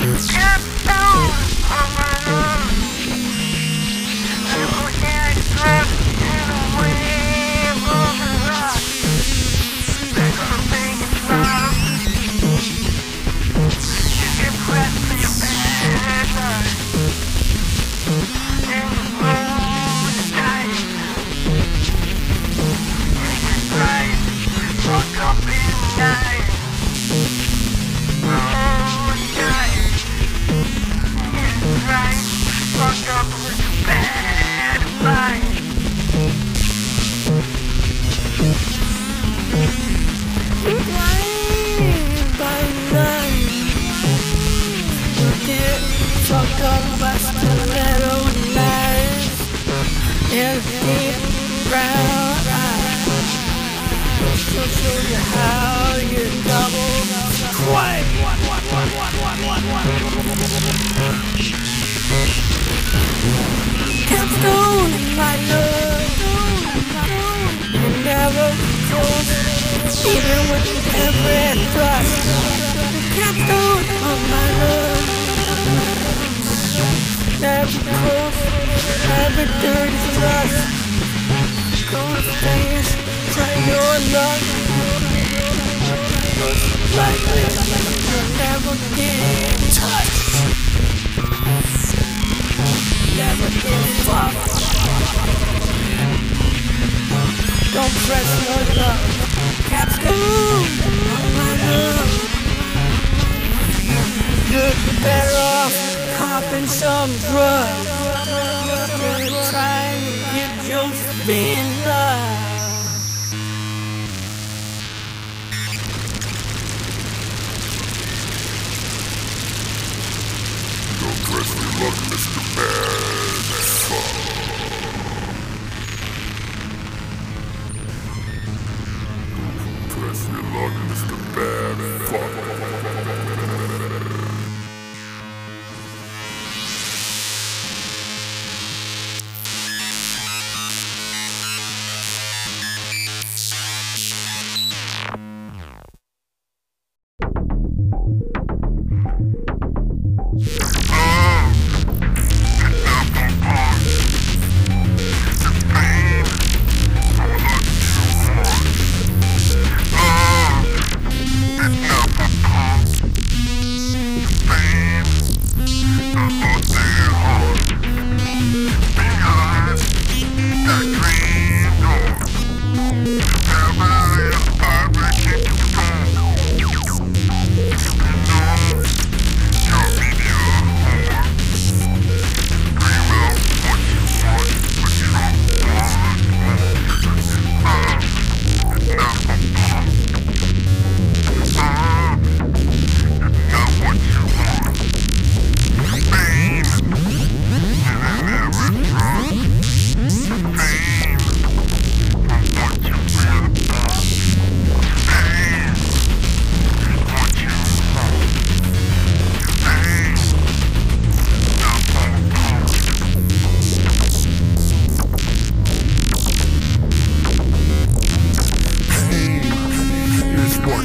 Thank 0.06 0.30
you. 0.30 0.35
Close, 77.86 78.39
every 79.21 79.45
dirty 79.62 80.00
thrust. 80.17 80.58
Go 81.91 82.02
to 82.15 82.21
Vegas, 82.41 82.89
try 83.34 83.52
your 83.69 83.93
luck. 84.15 84.41
Like 86.98 87.21
this, 87.30 87.56
you'll 88.10 88.30
never 88.41 88.74
get 88.98 89.54
touched. 89.78 90.34
Never 93.17 93.50
get 93.62 93.86
fucked. 94.08 94.54
Don't 97.74 97.95
press 98.08 98.30
your 98.45 98.63
luck. 98.82 99.02
Love. 100.06 100.67
You're 104.52 104.74
better 105.04 105.38
off 105.38 105.94
copping 106.17 106.67
some 106.67 107.12
drugs. 107.30 107.89
Trying 109.49 110.01
to 110.01 110.17
get 110.36 110.67
your 110.67 110.88
being 111.28 111.71
loved. 111.86 112.45
Don't 121.01 121.21
press 121.28 121.51
me 121.60 121.67
luck, 121.82 121.97
Mr. 122.12 122.41
Bad 122.56 123.43
Fuck. 123.86 124.08
Press 129.89 130.21
me 130.30 130.39
luck, 130.56 130.73
Mr. 130.89 131.17
Bad 131.36 131.78
Fuck. 132.10 132.35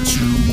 Is 0.03 0.50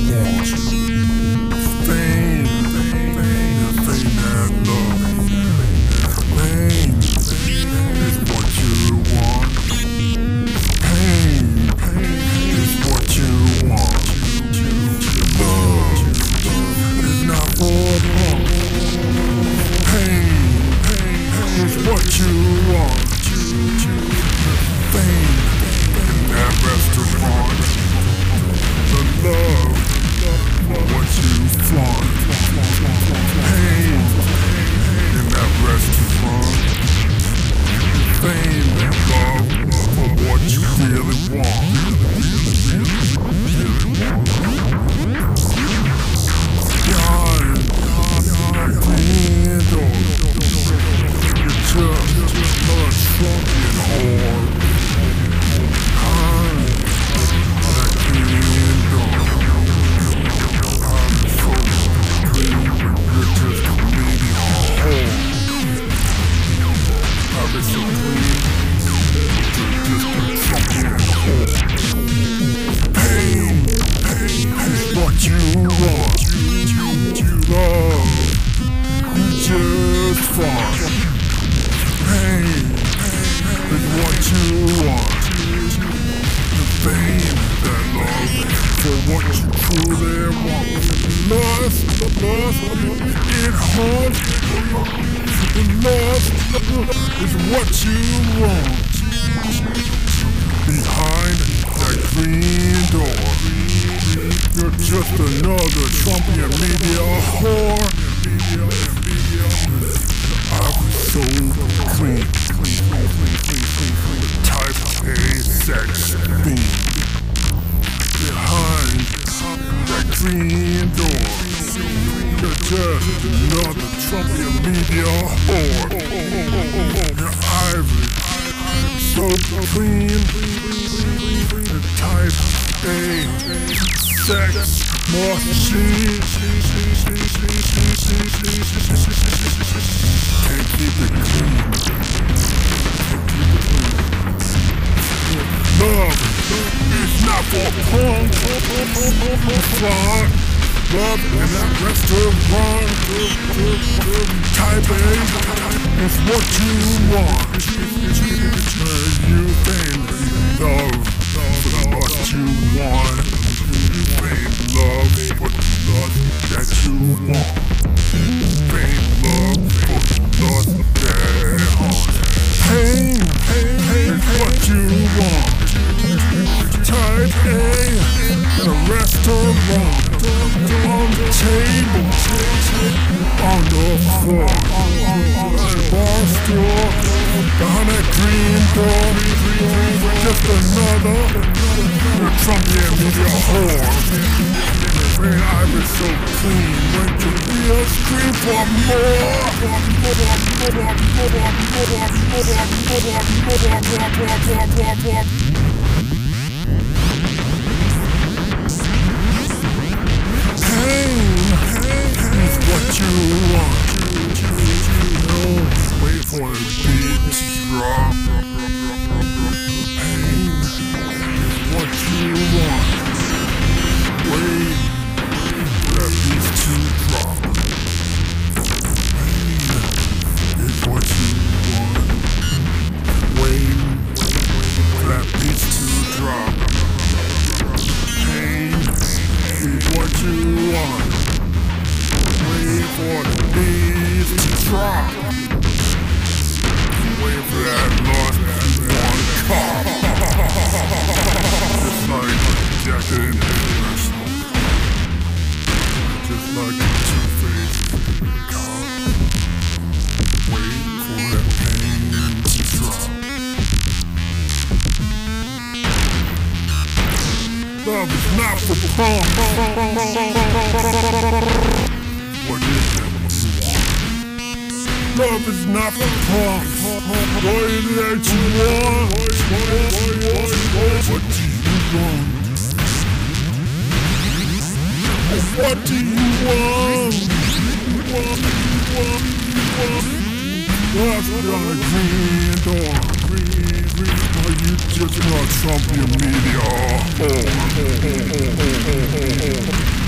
what 67.58 67.97
Love 138.58 138.74
is 146.90 147.14
not 147.22 147.44
for 147.46 147.70
punk. 147.92 148.34
Love 150.94 151.22
in 151.22 151.46
that 151.54 151.70
restaurant. 151.86 152.90
Type 154.58 154.90
A 154.90 155.06
is 156.02 156.16
what 156.26 156.46
you 156.58 156.74
want. 157.14 157.46
You 159.28 159.42
think 159.66 160.02
love 160.60 161.06
for 161.62 161.82
what 161.94 162.14
you 162.34 162.46
want. 162.74 163.22
You 163.94 164.02
think 164.18 164.50
love 164.74 165.14
for 165.38 165.50
love 165.94 166.14
that 166.50 166.68
you 166.86 166.98
want. 167.32 167.47
You 174.68 175.08
want. 175.18 175.48
Type 176.84 177.46
A 177.46 177.58
in 178.60 178.68
a 178.68 178.78
restaurant. 178.92 179.58
On 180.88 181.08
the 181.16 181.28
table, 181.32 182.08
on 183.48 183.62
the 183.72 183.88
floor, 184.20 184.52
at 184.98 185.72
a 185.72 185.84
bar 185.92 186.20
store, 186.36 186.88
behind 187.60 187.88
that 187.90 188.08
green 188.18 188.62
door. 188.76 189.08
Just 190.24 190.44
another 190.58 191.20
From 192.44 192.62
the 192.68 192.82
media 193.00 193.30
whore. 193.48 194.77
Man, 195.20 195.34
I 195.34 195.64
was 195.74 195.90
so 195.90 196.06
clean. 196.38 196.78
Went 196.94 197.20
to 197.22 197.30
real 197.50 197.86
scream 197.86 198.34
for 198.34 198.66
more. 198.86 199.58
What 285.58 285.78
do 285.86 285.96
you 285.96 286.16
want? 286.44 287.16
You 287.88 288.00
want, 288.12 288.14
want, 288.14 288.42
want. 289.88 290.04
That's. 290.98 291.30
Are 294.44 294.52
you 294.52 294.76
just 294.76 295.20
not 295.30 295.48
media? 296.20 296.60
Oh. 300.02 300.07